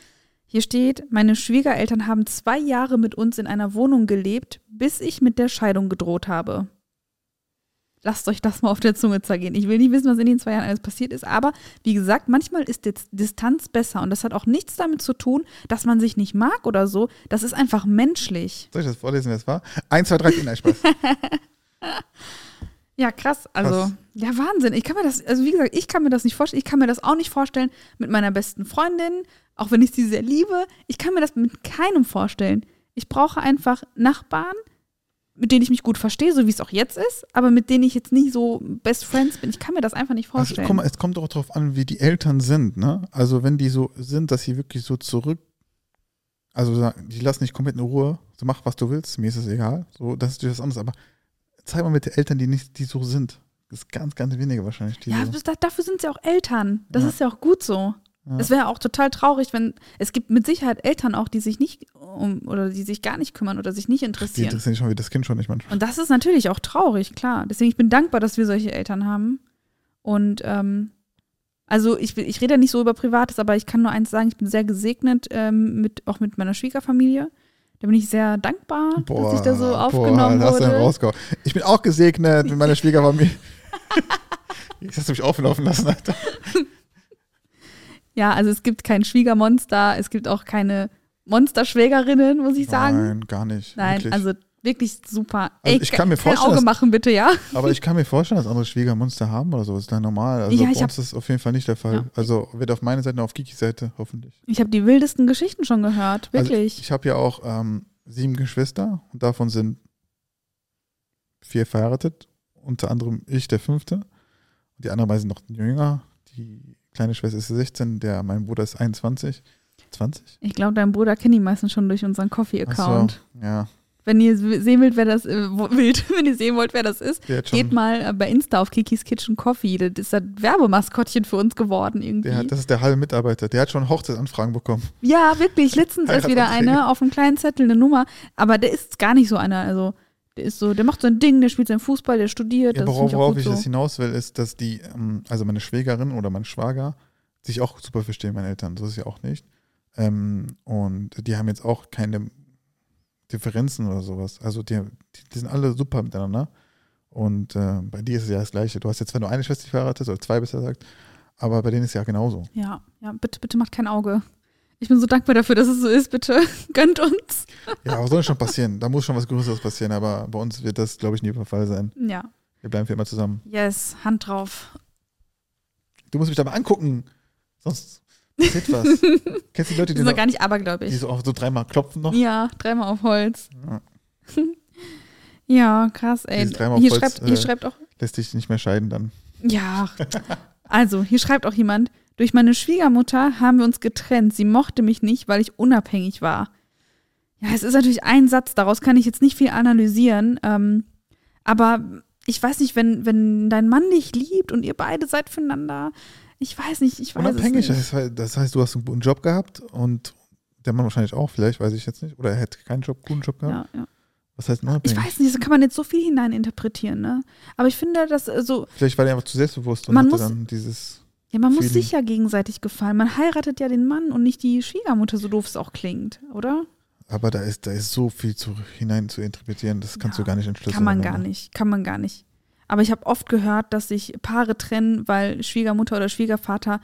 [0.46, 5.20] Hier steht, meine Schwiegereltern haben zwei Jahre mit uns in einer Wohnung gelebt, bis ich
[5.20, 6.68] mit der Scheidung gedroht habe.
[8.02, 9.54] Lasst euch das mal auf der Zunge zergehen.
[9.54, 11.52] Ich will nicht wissen, was in den zwei Jahren alles passiert ist, aber
[11.82, 15.84] wie gesagt, manchmal ist Distanz besser und das hat auch nichts damit zu tun, dass
[15.84, 17.08] man sich nicht mag oder so.
[17.28, 18.68] Das ist einfach menschlich.
[18.72, 19.62] Soll ich das vorlesen, wer es war?
[19.88, 20.76] 1, 2, 3, 4, nein, Spaß.
[22.96, 23.48] Ja, krass.
[23.52, 23.92] Also, Krass.
[24.14, 24.72] ja, Wahnsinn.
[24.72, 26.58] Ich kann mir das, also wie gesagt, ich kann mir das nicht vorstellen.
[26.58, 29.22] Ich kann mir das auch nicht vorstellen mit meiner besten Freundin,
[29.54, 30.66] auch wenn ich sie sehr liebe.
[30.88, 32.66] Ich kann mir das mit keinem vorstellen.
[32.94, 34.56] Ich brauche einfach Nachbarn,
[35.38, 37.84] mit denen ich mich gut verstehe, so wie es auch jetzt ist, aber mit denen
[37.84, 39.50] ich jetzt nicht so Best Friends bin.
[39.50, 40.66] Ich kann mir das einfach nicht Also, vorstellen.
[40.66, 43.02] guck mal, es kommt auch darauf an, wie die Eltern sind, ne?
[43.12, 45.38] Also, wenn die so sind, dass sie wirklich so zurück,
[46.54, 49.46] also die lassen dich komplett in Ruhe, so mach, was du willst, mir ist es
[49.46, 49.86] egal.
[49.96, 50.92] So, das ist natürlich was anderes, aber
[51.64, 53.40] zeig mal mit den Eltern, die nicht, die so sind.
[53.70, 54.98] Das ist ganz, ganz wenige wahrscheinlich.
[55.00, 56.86] Die ja, so, das- dafür sind sie auch Eltern.
[56.88, 57.08] Das Ja.
[57.10, 57.94] ist ja auch gut so.
[58.28, 58.36] Ja.
[58.38, 61.86] Es wäre auch total traurig, wenn es gibt mit Sicherheit Eltern auch, die sich nicht
[61.94, 64.46] um oder die sich gar nicht kümmern oder sich nicht die interessieren.
[64.46, 65.72] interessieren sich schon wie das Kind schon nicht manchmal.
[65.72, 67.46] Und das ist natürlich auch traurig, klar.
[67.48, 69.40] Deswegen ich bin dankbar, dass wir solche Eltern haben.
[70.02, 70.90] Und ähm,
[71.66, 74.28] also ich, ich rede ja nicht so über Privates, aber ich kann nur eins sagen,
[74.28, 77.30] ich bin sehr gesegnet, ähm, mit, auch mit meiner Schwiegerfamilie.
[77.80, 81.12] Da bin ich sehr dankbar, dass ich da so aufgenommen boah, wurde.
[81.44, 83.30] Ich bin auch gesegnet mit meiner Schwiegerfamilie.
[84.80, 86.14] Jetzt hast du mich auflaufen lassen, Alter.
[88.18, 90.90] Ja, also es gibt kein Schwiegermonster, es gibt auch keine
[91.24, 92.96] Monsterschwägerinnen, muss ich sagen.
[93.06, 93.76] Nein, gar nicht.
[93.76, 94.12] Nein, wirklich.
[94.12, 95.52] also wirklich super.
[95.62, 97.30] Also Ey, ich kann mir vorstellen, Auge dass- machen, bitte, ja.
[97.54, 99.74] Aber ich kann mir vorstellen, dass andere Schwiegermonster haben oder so.
[99.74, 100.42] Das ist dann normal.
[100.42, 101.94] Also Ja, bei ich uns ist das auf jeden Fall nicht der Fall.
[101.94, 102.04] Ja.
[102.16, 104.42] Also weder auf meiner Seite noch auf Kikis Seite, hoffentlich.
[104.46, 106.80] Ich habe die wildesten Geschichten schon gehört, Also wirklich.
[106.80, 109.78] ich habe ja auch ähm, sieben Geschwister und davon sind
[111.40, 112.28] vier verheiratet.
[112.54, 113.94] Unter anderem ich, der fünfte.
[113.96, 114.04] Und
[114.84, 116.02] die anderen beiden sind noch jünger.
[116.36, 116.67] Die
[116.98, 119.40] kleine Schwester ist 16, der mein Bruder ist 21.
[119.92, 120.38] 20?
[120.40, 123.20] Ich glaube, dein Bruder kennt die meisten schon durch unseren Coffee-Account.
[123.34, 123.68] So, ja.
[124.04, 127.22] Wenn ihr sehen wollt, wer das äh, wild, wenn ihr sehen wollt, wer das ist,
[127.26, 129.78] geht mal äh, bei Insta auf Kikis Kitchen Coffee.
[129.78, 132.32] Das ist das Werbemaskottchen für uns geworden irgendwie.
[132.32, 133.48] hat, das ist der halbe Mitarbeiter.
[133.48, 134.82] Der hat schon Hochzeitsanfragen bekommen.
[135.00, 135.76] ja, wirklich.
[135.76, 138.06] Letztens erst wieder eine auf einem kleinen Zettel eine Nummer.
[138.34, 139.60] Aber der ist gar nicht so einer.
[139.60, 139.94] Also
[140.38, 142.76] der ist so, der macht sein Ding, der spielt seinen Fußball, der studiert.
[142.76, 143.50] Ja, das worauf, ich auch worauf ich so.
[143.50, 146.96] jetzt hinaus will, ist, dass die, ähm, also meine Schwägerin oder mein Schwager,
[147.42, 148.76] sich auch super verstehen, meine Eltern.
[148.76, 149.44] So ist ja auch nicht.
[149.96, 152.26] Ähm, und die haben jetzt auch keine
[153.32, 154.40] Differenzen oder sowas.
[154.40, 154.80] Also die,
[155.16, 156.48] die, die sind alle super miteinander.
[157.10, 158.78] Und äh, bei dir ist es ja das Gleiche.
[158.78, 160.84] Du hast jetzt zwar nur eine Schwester, die verheiratet ist, oder zwei besser gesagt,
[161.36, 162.44] aber bei denen ist es ja genauso.
[162.52, 164.22] Ja, ja, bitte, bitte macht kein Auge.
[164.80, 166.10] Ich bin so dankbar dafür, dass es so ist.
[166.10, 166.40] Bitte
[166.72, 167.46] gönnt uns.
[167.84, 168.78] Ja, was soll schon passieren?
[168.78, 171.44] Da muss schon was Größeres passieren, aber bei uns wird das, glaube ich, nie der
[171.44, 171.90] Fall sein.
[171.96, 172.24] Ja,
[172.60, 173.40] Wir bleiben für immer zusammen.
[173.44, 174.78] yes, Hand drauf.
[176.10, 177.04] Du musst mich dabei angucken,
[177.58, 178.02] sonst
[178.36, 178.84] passiert was.
[179.52, 180.96] Kennst du die Leute, Die die, doch gar nicht die abergläubig.
[180.98, 182.14] so, auch so dreimal klopfen noch?
[182.14, 183.48] Ja, dreimal auf Holz.
[183.66, 183.80] Ja.
[185.50, 186.46] Ja, krass, ey.
[186.46, 189.12] Hier Holz, schreibt, hier äh, schreibt auch, Lässt dich nicht mehr scheiden dann.
[189.42, 189.88] ja.
[190.64, 194.34] Also, hier schreibt auch jemand, Durch meine Schwiegermutter haben wir uns getrennt.
[194.34, 196.50] Sie mochte mich nicht, weil ich unabhängig war.
[197.40, 200.38] Ja, es ist natürlich ein Satz, daraus kann ich jetzt nicht viel analysieren.
[200.42, 200.84] Ähm,
[201.44, 205.92] aber ich weiß nicht, wenn, wenn dein Mann dich liebt und ihr beide seid füreinander,
[206.40, 207.80] ich weiß nicht, ich weiß Unabhängig, es nicht.
[207.80, 210.14] das heißt, das heißt, du hast einen guten Job gehabt und
[210.66, 212.18] der Mann wahrscheinlich auch, vielleicht, weiß ich jetzt nicht.
[212.18, 213.72] Oder er hätte keinen Job, guten Job gehabt.
[213.72, 213.86] Ja, ja.
[214.36, 214.98] Was heißt Ich unabhängig?
[215.04, 217.22] weiß nicht, da kann man jetzt so viel hineininterpretieren, ne?
[217.56, 220.20] Aber ich finde, dass so, Vielleicht war der einfach zu selbstbewusst und Man hatte muss-
[220.28, 221.00] dann dieses.
[221.30, 222.96] Ja, man muss sich ja gegenseitig gefallen.
[222.96, 226.64] Man heiratet ja den Mann und nicht die Schwiegermutter, so doof es auch klingt, oder?
[227.06, 230.28] Aber da ist, da ist so viel zu, hinein zu interpretieren, das kannst Ja, du
[230.28, 230.74] gar nicht entschlüsseln.
[230.74, 232.24] Kann man gar nicht, kann man gar nicht.
[232.66, 236.80] Aber ich habe oft gehört, dass sich Paare trennen, weil Schwiegermutter oder Schwiegervater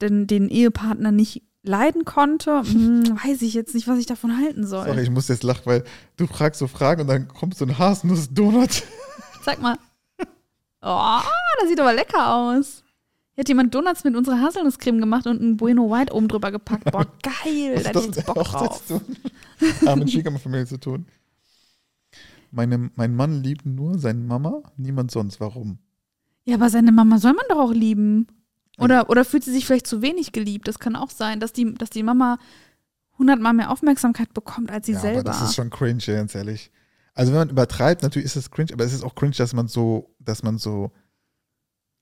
[0.00, 2.62] den, den Ehepartner nicht leiden konnte.
[2.72, 4.86] Hm, weiß ich jetzt nicht, was ich davon halten soll.
[4.86, 5.84] Sorry, ich muss jetzt lachen, weil
[6.16, 8.82] du fragst so Fragen und dann kommt so ein Haselnuss-Donut.
[9.44, 9.76] Sag mal.
[10.84, 11.20] Oh,
[11.60, 12.81] das sieht aber lecker aus.
[13.42, 16.84] Hat jemand Donuts mit unserer Haselnusscreme gemacht und ein Bueno White oben drüber gepackt.
[16.92, 18.86] Boah, geil, da hätte ich jetzt Bock drauf.
[18.86, 19.16] zu tun?
[19.84, 21.06] Ah, mit Schwiegerfamilie zu tun.
[22.52, 25.40] Meine, mein Mann liebt nur seine Mama, niemand sonst.
[25.40, 25.78] Warum?
[26.44, 28.28] Ja, aber seine Mama soll man doch auch lieben.
[28.78, 30.68] Oder, oder fühlt sie sich vielleicht zu wenig geliebt?
[30.68, 32.38] Das kann auch sein, dass die, dass die Mama
[33.18, 35.20] hundertmal mehr Aufmerksamkeit bekommt als sie ja, selber.
[35.20, 36.70] aber das ist schon cringe, ganz ehrlich.
[37.14, 39.66] Also wenn man übertreibt, natürlich ist es cringe, aber es ist auch cringe, dass man
[39.66, 40.92] so, dass man so,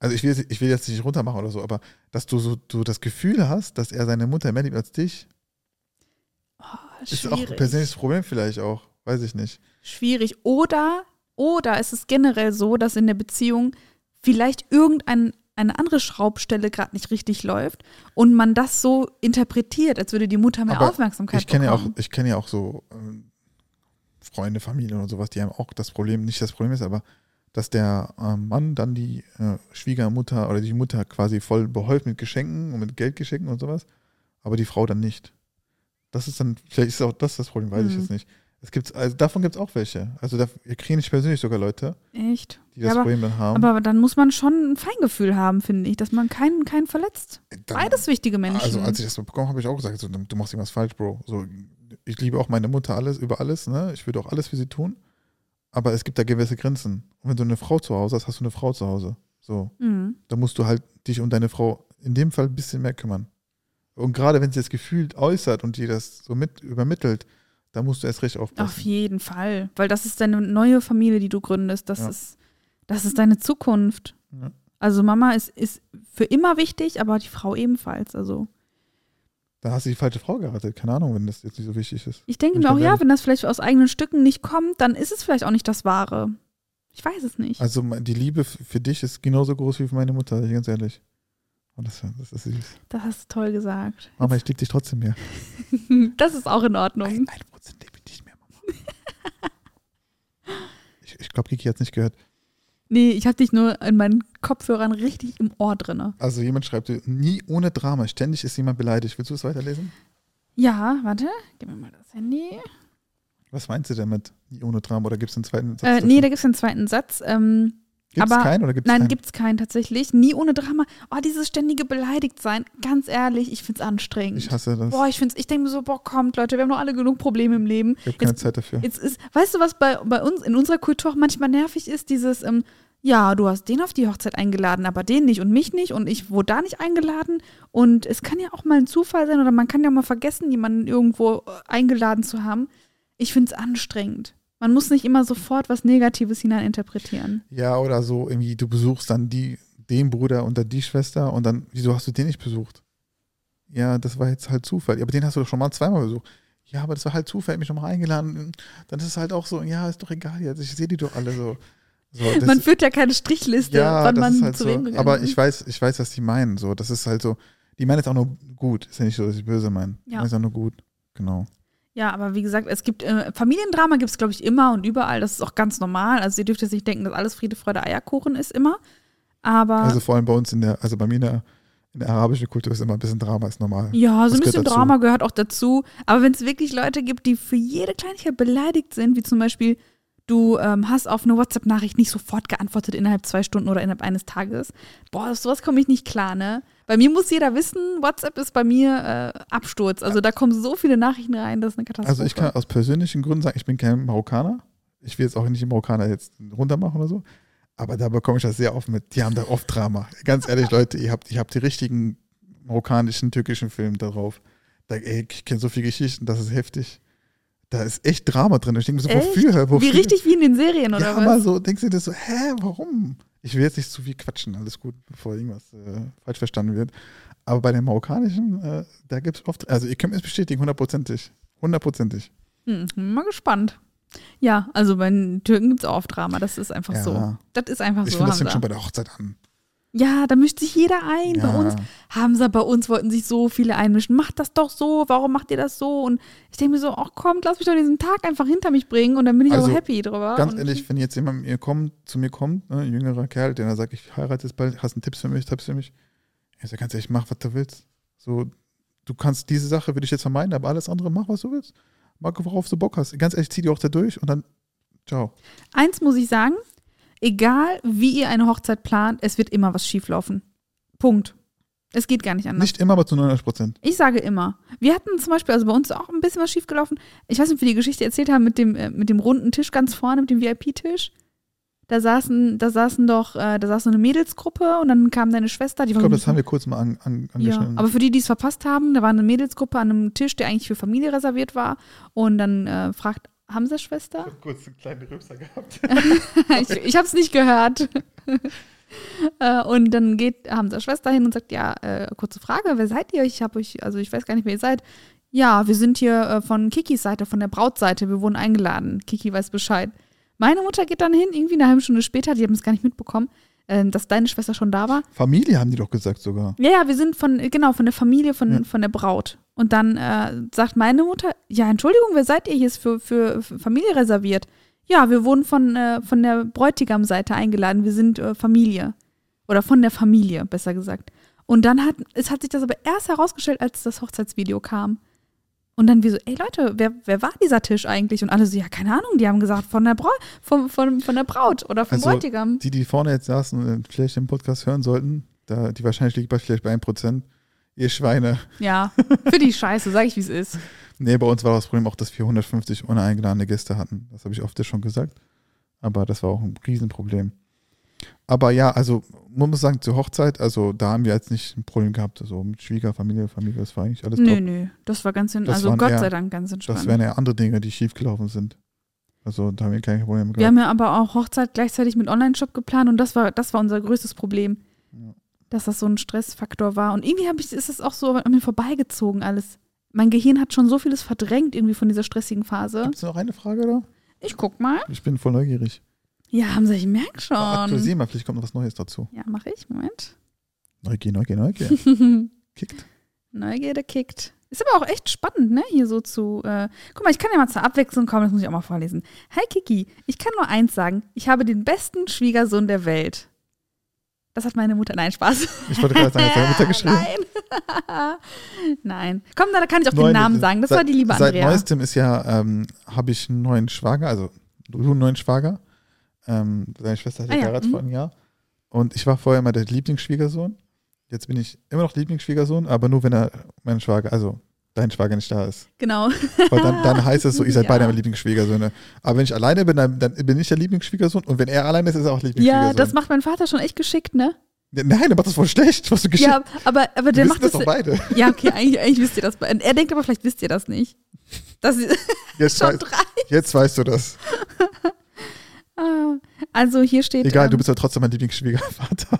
[0.01, 1.79] also ich will, jetzt- ich will jetzt nicht runtermachen oder so, aber
[2.11, 5.29] dass du so du das Gefühl hast, dass er seine Mutter mehr liebt als dich,
[7.03, 9.61] ist auch ein persönliches Problem vielleicht auch, weiß ich nicht.
[9.83, 10.35] Schwierig.
[10.45, 11.05] Oder,
[11.37, 13.75] oder ist es generell so, dass in der Beziehung
[14.23, 17.83] vielleicht irgendein eine andere Schraubstelle gerade nicht richtig läuft
[18.15, 21.73] und man das so interpretiert, als würde die Mutter mehr Aber Aufmerksamkeit Ich kenne ja
[21.73, 21.95] auch, bekommen.
[21.99, 23.31] ich kenne ja auch so ähm,
[24.23, 27.03] Freunde, Familien und sowas, die haben auch das Problem, nicht das Problem ist, aber
[27.53, 32.17] dass der ähm, Mann dann die äh, Schwiegermutter oder die Mutter quasi voll behäuft mit
[32.19, 33.87] Geschenken und mit Geldgeschenken und sowas,
[34.43, 35.33] aber die Frau dann nicht.
[36.13, 38.01] Das ist dann, vielleicht ist auch das das Problem, weiß ich Mhm.
[38.01, 38.29] jetzt nicht.
[38.63, 40.11] Es gibt, also davon gibt es auch welche.
[40.21, 42.61] Also da kriege ich persönlich sogar Leute, Echt?
[42.77, 43.65] die das Ja, aber, Problem dann haben.
[43.65, 47.41] aber dann muss man schon ein Feingefühl haben, finde ich, dass man keinen, keinen verletzt.
[47.67, 48.61] Dann- Beides wichtige Menschen.
[48.61, 50.95] Also als ich das bekommen habe, habe ich auch gesagt, so, du machst irgendwas falsch,
[50.95, 51.21] Bro.
[51.27, 51.47] So,
[52.05, 53.93] ich liebe auch meine Mutter alles über alles, ne?
[53.95, 54.97] Ich würde auch alles für sie tun.
[55.73, 57.05] Aber es gibt da gewisse Grenzen.
[57.23, 59.17] Und wenn du eine Frau zu Hause hast, hast du eine Frau zu Hause.
[59.41, 60.17] So, mhm.
[60.29, 63.27] da musst du halt dich um deine Frau in dem Fall ein bisschen mehr kümmern.
[63.95, 67.27] Und gerade wenn sie das Gefühl äußert und dir das so mit übermittelt,
[67.73, 68.81] da musst du erst recht Auf aufpassen.
[68.83, 69.71] jeden Fall.
[69.77, 71.89] Weil das ist deine neue Familie, die du gründest.
[71.89, 72.09] Das, Ja.
[72.09, 72.39] ist,
[72.87, 74.17] das ist deine Zukunft.
[74.33, 74.51] Ja.
[74.79, 78.15] Also Mama ist, ist für immer wichtig, aber die Frau ebenfalls.
[78.17, 78.49] Also
[79.61, 80.75] Da hast du die falsche Frau geheiratet.
[80.75, 82.23] Keine Ahnung, wenn das jetzt nicht so wichtig ist.
[82.27, 85.13] ich denke mir auch, ja, wenn das vielleicht aus eigenen Stücken nicht kommt, dann ist
[85.13, 86.31] es vielleicht auch nicht das Wahre.
[86.93, 87.61] Ich weiß es nicht.
[87.61, 91.01] Also die Liebe für dich ist genauso groß wie für meine Mutter, ganz ehrlich.
[91.77, 92.65] Und das, das ist süß.
[92.89, 94.11] Das hast du toll gesagt.
[94.19, 95.15] Mama, ich liebe dich trotzdem mehr.
[96.17, 97.07] Das ist auch in Ordnung.
[97.07, 98.63] Ein, ein Prozent liebe ich nicht mehr, Mama.
[101.05, 102.15] ich ich glaube, Kiki hat es nicht gehört.
[102.93, 106.15] Nee, ich habe dich nur in meinen Kopfhörern richtig im Ohr drinne.
[106.19, 109.17] Also jemand schreibt, dir, nie ohne Drama, ständig ist jemand beleidigt.
[109.17, 109.93] Willst du es weiterlesen?
[110.57, 111.29] Ja, warte,
[111.61, 112.51] gib mir mal das Handy.
[113.53, 114.33] Was meinst du damit?
[114.51, 115.83] Nie ohne Drama oder gibt es einen zweiten Satz?
[115.85, 117.23] Äh, nee, da gibt es einen zweiten Satz.
[117.25, 117.75] Ähm,
[118.15, 119.09] gibt es keinen oder gibt es Nein, keinen?
[119.09, 120.13] gibt es keinen tatsächlich.
[120.13, 120.85] Nie ohne Drama.
[121.11, 122.65] Oh, dieses ständige Beleidigtsein.
[122.83, 124.39] Ganz ehrlich, ich find's anstrengend.
[124.39, 124.91] Ich hasse das.
[124.91, 127.19] boah, ich find's, ich denke mir so, boah, kommt, Leute, wir haben doch alle genug
[127.19, 127.97] Probleme im Leben.
[128.01, 128.81] ich habe keine jetzt- Zeit dafür.
[128.83, 132.11] Jetzt ist, weißt du, was bei, bei uns in unserer Kultur auch manchmal nervig ist?
[132.11, 132.65] Dieses, ähm,
[133.03, 136.07] ja, du hast den auf die Hochzeit eingeladen, aber den nicht und mich nicht und
[136.09, 137.43] ich wurde da nicht eingeladen.
[137.71, 140.51] Und es kann ja auch mal ein Zufall sein oder man kann ja mal vergessen,
[140.51, 142.69] jemanden irgendwo äh, eingeladen zu haben.
[143.17, 144.35] Ich find's anstrengend.
[144.61, 147.43] Man muss nicht immer sofort was Negatives hineininterpretieren.
[147.51, 151.45] Ja, oder so irgendwie, du besuchst dann die, den Bruder und dann die Schwester und
[151.45, 152.83] dann, wieso hast du den nicht besucht?
[153.69, 154.99] Ja, das war jetzt halt Zufall.
[154.99, 156.29] Ja, aber den hast du doch schon mal zweimal besucht.
[156.67, 158.53] Ja, aber das war halt Zufall, mich nochmal eingeladen.
[158.89, 161.17] Dann ist es halt auch so, ja, ist doch egal jetzt, ich sehe die doch
[161.17, 161.57] alle so.
[162.13, 164.69] so man führt ja keine Strichliste, ja, wann man halt zu so.
[164.69, 166.59] wem gegangen Aber ich weiß, ich weiß, was die meinen.
[166.59, 167.37] So, das ist halt so.
[167.79, 168.87] Die meinen jetzt auch nur gut.
[168.87, 169.99] Ist ja nicht so, dass sie böse meinen.
[170.05, 170.19] Die Ja.
[170.19, 170.75] meinen es auch nur gut.
[171.15, 171.47] Genau.
[171.95, 175.21] Ja, aber wie gesagt, es gibt äh, Familiendrama gibt es, glaube ich, immer und überall.
[175.21, 176.21] Das ist auch ganz normal.
[176.21, 178.77] Also ihr dürft jetzt nicht denken, dass alles Friede, Freude, Eierkuchen ist immer.
[179.43, 181.43] Aber Also vor allem bei uns in der, also bei mir in der,
[181.93, 183.89] in der arabischen Kultur ist immer ein bisschen Drama, ist normal.
[183.93, 184.63] ja, so ein bisschen.
[184.63, 185.83] Drama gehört auch dazu.
[186.07, 189.77] Aber wenn es wirklich Leute gibt, die für jede Kleinigkeit beleidigt sind, wie zum Beispiel,
[190.29, 194.25] du ähm, hast auf eine WhatsApp-Nachricht nicht sofort geantwortet innerhalb zwei Stunden oder innerhalb eines
[194.25, 194.73] Tages.
[195.11, 196.63] Boah, auf sowas komme ich nicht klar, ne?
[196.91, 200.03] Bei mir muss jeder wissen, WhatsApp ist bei mir äh, Absturz.
[200.03, 202.09] Also da kommen so viele Nachrichten rein, das ist eine Katastrophe.
[202.09, 204.59] Also ich kann aus persönlichen Gründen sagen, ich bin kein Marokkaner.
[205.01, 207.23] Ich will jetzt auch nicht den Marokkaner jetzt runtermachen oder so.
[207.77, 209.15] Aber da bekomme ich das sehr oft mit.
[209.15, 210.09] Die haben da oft Drama.
[210.25, 212.19] Ganz ehrlich, Leute, ihr habt, ihr habt die richtigen
[212.65, 214.43] marokkanischen, türkischen Filmen darauf.
[214.89, 217.01] Da, ey, ich kenne so viele Geschichten, das ist heftig.
[217.69, 218.75] Da ist echt Drama drin.
[218.75, 219.71] Ich denke mir so, wofür?
[219.71, 219.81] wofür?
[219.81, 221.25] Wie richtig wie in den Serien, oder ja, was?
[221.25, 223.15] mal so, denkst du dir so, hä, warum?
[223.43, 226.91] Ich will jetzt nicht zu viel quatschen, alles gut, bevor irgendwas äh, falsch verstanden wird.
[227.47, 230.61] Aber bei den marokkanischen, äh, da gibt es oft, also ihr könnt mir es bestätigen,
[230.61, 231.33] hundertprozentig.
[231.63, 232.31] Hundertprozentig.
[232.67, 233.79] Hm, mal gespannt.
[234.41, 236.39] Ja, also bei den Türken gibt es auch oft Drama.
[236.39, 237.03] Das ist einfach Ja.
[237.03, 237.39] so.
[237.53, 238.19] Das ist einfach Ich so.
[238.19, 239.37] finde, das fängt schon bei der Hochzeit an.
[239.93, 241.33] Ja, da mischt sich jeder ein.
[241.41, 241.59] Bei Ja.
[241.59, 241.75] uns,
[242.11, 244.15] Hamza, bei uns wollten sich so viele einmischen.
[244.15, 246.03] Macht das doch so, warum macht ihr das so?
[246.03, 246.21] Und
[246.53, 249.17] ich denke mir so, ach komm, lass mich doch diesen Tag einfach hinter mich bringen
[249.17, 250.37] und dann bin ich Also, auch happy drüber.
[250.37, 253.67] Ganz ehrlich, wenn jetzt jemand mir kommt, zu mir kommt, ne, ein jüngerer Kerl, der
[253.67, 255.93] dann sagt, ich heirate jetzt bald, hast du Tipps für mich, Tipps für mich?
[256.63, 257.85] Ich sage ganz ehrlich, mach, was du willst.
[258.17, 258.47] So,
[259.07, 261.75] du kannst diese Sache, würde ich jetzt vermeiden, aber alles andere, mach, was du willst.
[262.21, 263.19] Mach, worauf du Bock hast.
[263.19, 264.45] Ganz ehrlich, zieh die auch da durch und dann,
[265.07, 265.33] ciao.
[265.73, 266.55] Eins muss ich sagen,
[267.21, 270.43] egal wie ihr eine Hochzeit plant, es wird immer was schieflaufen.
[270.99, 271.35] Punkt.
[271.93, 272.63] Es geht gar nicht anders.
[272.63, 273.79] Nicht immer, aber zu 99 Prozent.
[273.83, 274.59] Ich sage immer.
[274.79, 277.01] Wir hatten zum Beispiel, also bei uns ist auch ein bisschen was schiefgelaufen.
[277.27, 279.51] Ich weiß nicht, ob wir die Geschichte erzählt haben mit dem, äh, mit dem runden
[279.51, 281.11] Tisch ganz vorne, mit dem VIP-Tisch.
[281.89, 285.49] Da saßen, da saßen doch, äh, da saß so eine Mädelsgruppe und dann kam deine
[285.49, 287.79] Schwester, die Ich glaube, das haben wir kurz mal an, an, ja, angeschnitten.
[287.79, 290.47] aber für die, die es verpasst haben, da war eine Mädelsgruppe an einem Tisch, der
[290.47, 291.79] eigentlich für Familie reserviert war.
[292.15, 294.27] Und dann äh, fragt Hamzas Schwester.
[294.41, 295.81] kurz einen kleinen Rübser gehabt.
[296.61, 297.89] ich ich habe es nicht gehört.
[299.39, 303.13] Äh, und dann geht Hamzas Schwester hin und sagt, ja, äh, kurze Frage, wer seid
[303.13, 303.23] ihr?
[303.23, 304.83] Ich habe euch, also ich weiß gar nicht, wer ihr seid.
[305.31, 308.09] Ja, wir sind hier äh, von Kikis Seite, von der Brautseite.
[308.09, 309.01] Wir wurden eingeladen.
[309.07, 309.91] Kiki weiß Bescheid.
[310.39, 312.83] Meine Mutter geht dann hin, irgendwie eine halbe Stunde später, die haben es gar nicht
[312.83, 313.29] mitbekommen,
[313.91, 315.03] dass deine Schwester schon da war.
[315.13, 316.55] Familie haben die doch gesagt sogar.
[316.59, 318.63] Ja, ja, wir sind von, genau, von der Familie, von, Ja.
[318.65, 319.39] von der Braut.
[319.55, 322.55] Und dann äh, sagt meine Mutter, ja, Entschuldigung, wer seid ihr?
[322.55, 324.47] Hier ist für, für, für Familie reserviert.
[324.87, 327.85] Ja, wir wurden von, äh, von der Bräutigam-Seite eingeladen.
[327.85, 328.95] Wir sind äh, Familie.
[329.49, 331.13] Oder von der Familie, besser gesagt.
[331.47, 334.99] Und dann hat, es hat sich das aber erst herausgestellt, als das Hochzeitsvideo kam.
[335.81, 338.23] Und dann wir so, ey Leute, wer, wer war dieser Tisch eigentlich?
[338.23, 340.11] Und alle so, ja, keine Ahnung, die haben gesagt, von der, Brau
[340.43, 342.59] von, von, von der Braut oder vom Also, Bräutigam.
[342.59, 346.29] Die, die vorne jetzt saßen und vielleicht den Podcast hören sollten, da, die wahrscheinlich liegt
[346.29, 347.23] bei vielleicht bei 1%.
[347.77, 348.39] Ihr Schweine.
[348.59, 348.93] Ja,
[349.25, 350.59] für die Scheiße, sag ich, wie es ist.
[350.99, 354.07] Nee, bei uns war das Problem auch, dass wir 150 uneingeladene Gäste hatten.
[354.13, 355.19] Das habe ich oft ja schon gesagt.
[355.81, 357.33] Aber das war auch ein Riesenproblem.
[358.27, 359.03] Aber ja, also
[359.35, 362.21] man muss sagen, zur Hochzeit, also da haben wir jetzt nicht ein Problem gehabt.
[362.23, 364.41] Also mit Schwiegerfamilie, Familie, das war eigentlich alles Nö, top.
[364.41, 366.79] nö, das war ganz, in, Das also Gott eher- sei Dank ganz entspannt.
[366.81, 368.57] Das wären ja andere Dinge, die schiefgelaufen sind.
[369.25, 370.47] Also da haben wir keine Probleme Wir gehabt.
[370.47, 373.81] haben ja aber auch Hochzeit gleichzeitig mit Online-Shop geplant und das war, das war unser
[373.81, 374.59] größtes Problem.
[374.93, 375.15] Ja.
[375.51, 376.93] Dass das so ein Stressfaktor war.
[376.95, 379.59] Und irgendwie ich, ist es auch so an mir vorbeigezogen alles.
[379.93, 382.83] Mein Gehirn hat schon so vieles verdrängt irgendwie von dieser stressigen Phase.
[382.85, 383.83] Gibt es noch eine Frage da?
[384.21, 384.79] Ich guck mal.
[384.89, 385.83] Ich bin voll neugierig.
[386.31, 387.37] Ja, haben Sie, ich merke schon.
[387.37, 389.09] Aktualisier mal, vielleicht kommt noch was Neues dazu.
[389.13, 389.69] Ja, mache ich.
[389.69, 390.15] Moment.
[390.83, 391.69] Neugier, Neugier, Neugier.
[392.55, 392.85] Kickt.
[393.33, 394.33] Neugierde kickt.
[394.51, 395.63] Ist aber auch echt spannend, ne?
[395.71, 396.43] Hier so zu.
[396.45, 398.61] Äh, guck mal, ich kann ja mal zur Abwechslung kommen, das muss ich auch mal
[398.61, 399.03] vorlesen.
[399.37, 403.29] Hi Kiki, ich kann nur eins sagen: Ich habe den besten Schwiegersohn der Welt.
[404.35, 404.95] Das hat meine Mutter.
[404.97, 405.47] Nein, Spaß.
[405.71, 406.95] Ich wollte gerade sagen, hat deine Mutter geschrieben.
[407.89, 408.17] Nein.
[408.83, 409.23] Nein.
[409.37, 410.61] Komm, da kann ich auch den Neun- Namen sagen.
[410.61, 411.47] Das seit, war die liebe Seit Andrea.
[411.51, 414.31] neuestem ist ja, ähm, habe ich einen neuen Schwager, also
[414.69, 415.61] du einen neuen Schwager.
[416.27, 417.71] Ähm, deine Schwester hat Ah ja, geheiratet mhm.
[417.73, 418.13] vor einem Jahr.
[418.69, 420.57] Und ich war vorher immer der Lieblingsschwiegersohn.
[421.11, 423.31] Jetzt bin ich immer noch Lieblingsschwiegersohn, aber nur wenn er
[423.65, 424.39] mein Schwager, also
[424.75, 425.69] dein Schwager nicht da ist.
[425.79, 426.09] Genau.
[426.51, 427.69] Weil dann, dann heißt es so, ihr seid Ja.
[427.69, 428.71] beide meine Lieblingsschwiegersöhne.
[429.03, 431.25] Aber wenn ich alleine bin, dann, dann bin ich der Lieblingsschwiegersohn.
[431.25, 432.69] Und wenn er alleine ist, ist er auch Lieblingsschwiegersohn.
[432.69, 434.37] Ja, das macht mein Vater schon echt geschickt, ne?
[434.73, 437.51] Nein, der macht das voll schlecht, was du geschickt Ja, aber, aber der macht das
[437.51, 437.99] doch beide.
[438.15, 439.35] Ja, okay, eigentlich, eigentlich wisst ihr das.
[439.41, 440.97] Er denkt aber, vielleicht wisst ihr das nicht.
[441.61, 441.77] Das
[442.39, 442.89] Jetzt, schon weiß,
[443.29, 444.17] jetzt weißt du das.
[445.81, 446.17] Ah,
[446.53, 447.25] Also hier steht.
[447.27, 449.19] Egal, ähm, du bist ja trotzdem mein Lieblingsschwiegervater.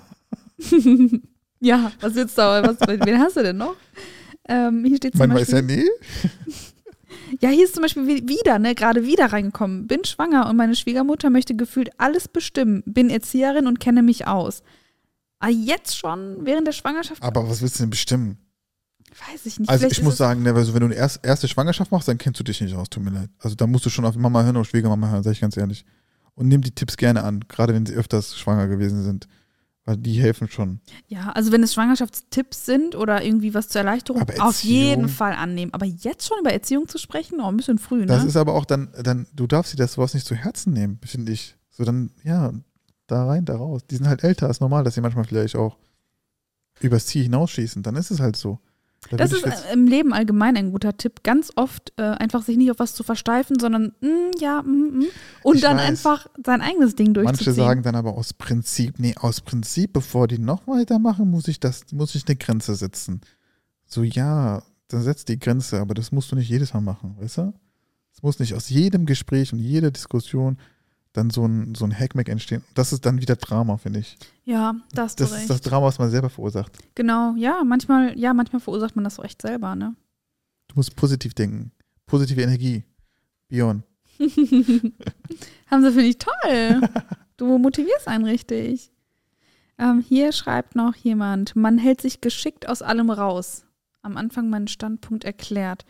[1.61, 2.69] ja, was willst du aber?
[2.69, 3.77] Was, wen hast du denn noch?
[4.49, 5.89] Ähm, hier steht zum Man weiß ja Beispiel, nie.
[7.41, 9.87] ja, hier ist zum Beispiel wi- wieder, ne, gerade wieder reingekommen.
[9.87, 12.83] Bin schwanger und meine Schwiegermutter möchte gefühlt alles bestimmen.
[12.87, 14.63] Bin Erzieherin und kenne mich aus.
[15.39, 17.23] Ah, jetzt schon während der Schwangerschaft?
[17.23, 18.37] Aber was willst du denn bestimmen?
[19.33, 19.69] Weiß ich nicht.
[19.71, 22.19] Also Vielleicht ich muss sagen, ne, also wenn du eine erst, erste Schwangerschaft machst, dann
[22.19, 23.31] kennst du dich nicht aus, tut mir leid.
[23.39, 25.85] Also da musst du schon auf Mama hören oder Schwiegermama hören, sag ich ganz ehrlich.
[26.35, 29.29] Und nimm die Tipps gerne an, gerade wenn sie öfters schwanger gewesen sind.
[29.85, 30.81] Weil die helfen schon.
[31.09, 35.09] Ja, also wenn es Schwangerschaftstipps sind oder irgendwie was zur Erleichterung, Aber auf Erziehung- jeden
[35.09, 35.73] Fall annehmen.
[35.73, 38.07] Aber jetzt schon über Erziehung zu sprechen, oh, ein bisschen früh, ne?
[38.07, 41.01] Das ist aber auch dann, dann, du darfst dir das sowas nicht zu Herzen nehmen,
[41.05, 41.57] finde ich.
[41.71, 42.53] So dann, ja,
[43.07, 43.81] da rein, da raus.
[43.91, 45.79] Die sind halt älter, ist normal, dass sie manchmal vielleicht auch
[46.81, 47.83] übers Ziel hinausschießen.
[47.83, 48.61] Dann ist es halt so.
[49.09, 51.23] Da Das ist äh, im Leben allgemein ein guter Tipp.
[51.23, 55.05] Ganz oft äh, einfach sich nicht auf was zu versteifen, sondern mm, ja, mm, mm,
[55.43, 55.89] und Ich dann weiß.
[55.89, 57.47] einfach sein eigenes Ding durchzuziehen.
[57.47, 61.61] Manche sagen dann aber aus Prinzip, nee, aus Prinzip, bevor die noch weitermachen, muss ich
[61.61, 63.23] das, muss ich eine Grenze setzen.
[63.87, 67.39] So, ja, dann setzt die Grenze, aber das musst du nicht jedes Mal machen, weißt
[67.39, 67.55] du?
[68.13, 70.59] Es muss nicht aus jedem Gespräch und jeder Diskussion
[71.13, 72.63] dann so ein, so ein Hackmack entstehen.
[72.75, 74.17] Das ist dann wieder Drama, finde ich.
[74.45, 75.43] Ja, da hast du Das recht.
[75.43, 76.73] ist das Drama, was man selber verursacht.
[76.95, 79.95] genau, ja, manchmal, ja, manchmal verursacht man das so echt selber, ne?
[80.69, 81.73] Du musst positiv denken.
[82.07, 82.85] Positive Energie.
[83.49, 83.83] Bion.
[84.21, 86.81] Haben sie, finde ich, toll.
[87.37, 88.93] Du motivierst einen richtig.
[89.79, 93.65] Ähm, hier schreibt noch jemand, man hält sich geschickt aus allem raus.
[94.03, 95.87] Am Anfang meinen Standpunkt erklärt.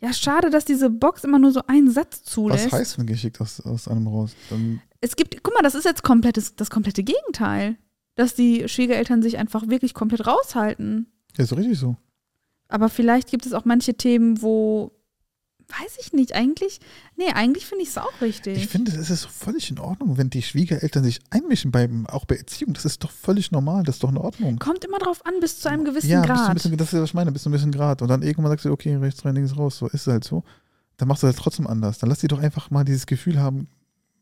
[0.00, 2.66] Ja, schade, dass diese Box immer nur so einen Satz zulässt.
[2.66, 4.32] Was heißt denn geschickt aus, aus einem raus?
[4.50, 7.76] Dann, Es gibt, guck mal, das ist jetzt komplettes, das komplette Gegenteil.
[8.14, 11.06] Dass die Schwiegereltern sich einfach wirklich komplett raushalten.
[11.36, 11.96] ja, ist richtig so.
[12.68, 14.92] Aber vielleicht gibt es auch manche Themen, wo,
[15.68, 16.80] weiß ich nicht, eigentlich,
[17.16, 18.56] nee, eigentlich finde ich es auch richtig.
[18.56, 22.36] Ich finde, es ist völlig in Ordnung, wenn die Schwiegereltern sich einmischen, beim, auch bei
[22.36, 22.72] Erziehung.
[22.72, 24.58] Das ist doch völlig normal, das ist doch in Ordnung.
[24.58, 26.48] Kommt immer drauf an, bis zu einem gewissen ja, Grad.
[26.48, 28.00] ein bisschen, das ist, was ich meine, bis zu ein bisschen Grad.
[28.00, 30.42] Und dann irgendwann sagst du, okay, rechts rein, links raus, so ist es halt so.
[30.96, 31.98] Dann machst du halt trotzdem anders.
[31.98, 33.68] Dann lass die doch einfach mal dieses Gefühl haben,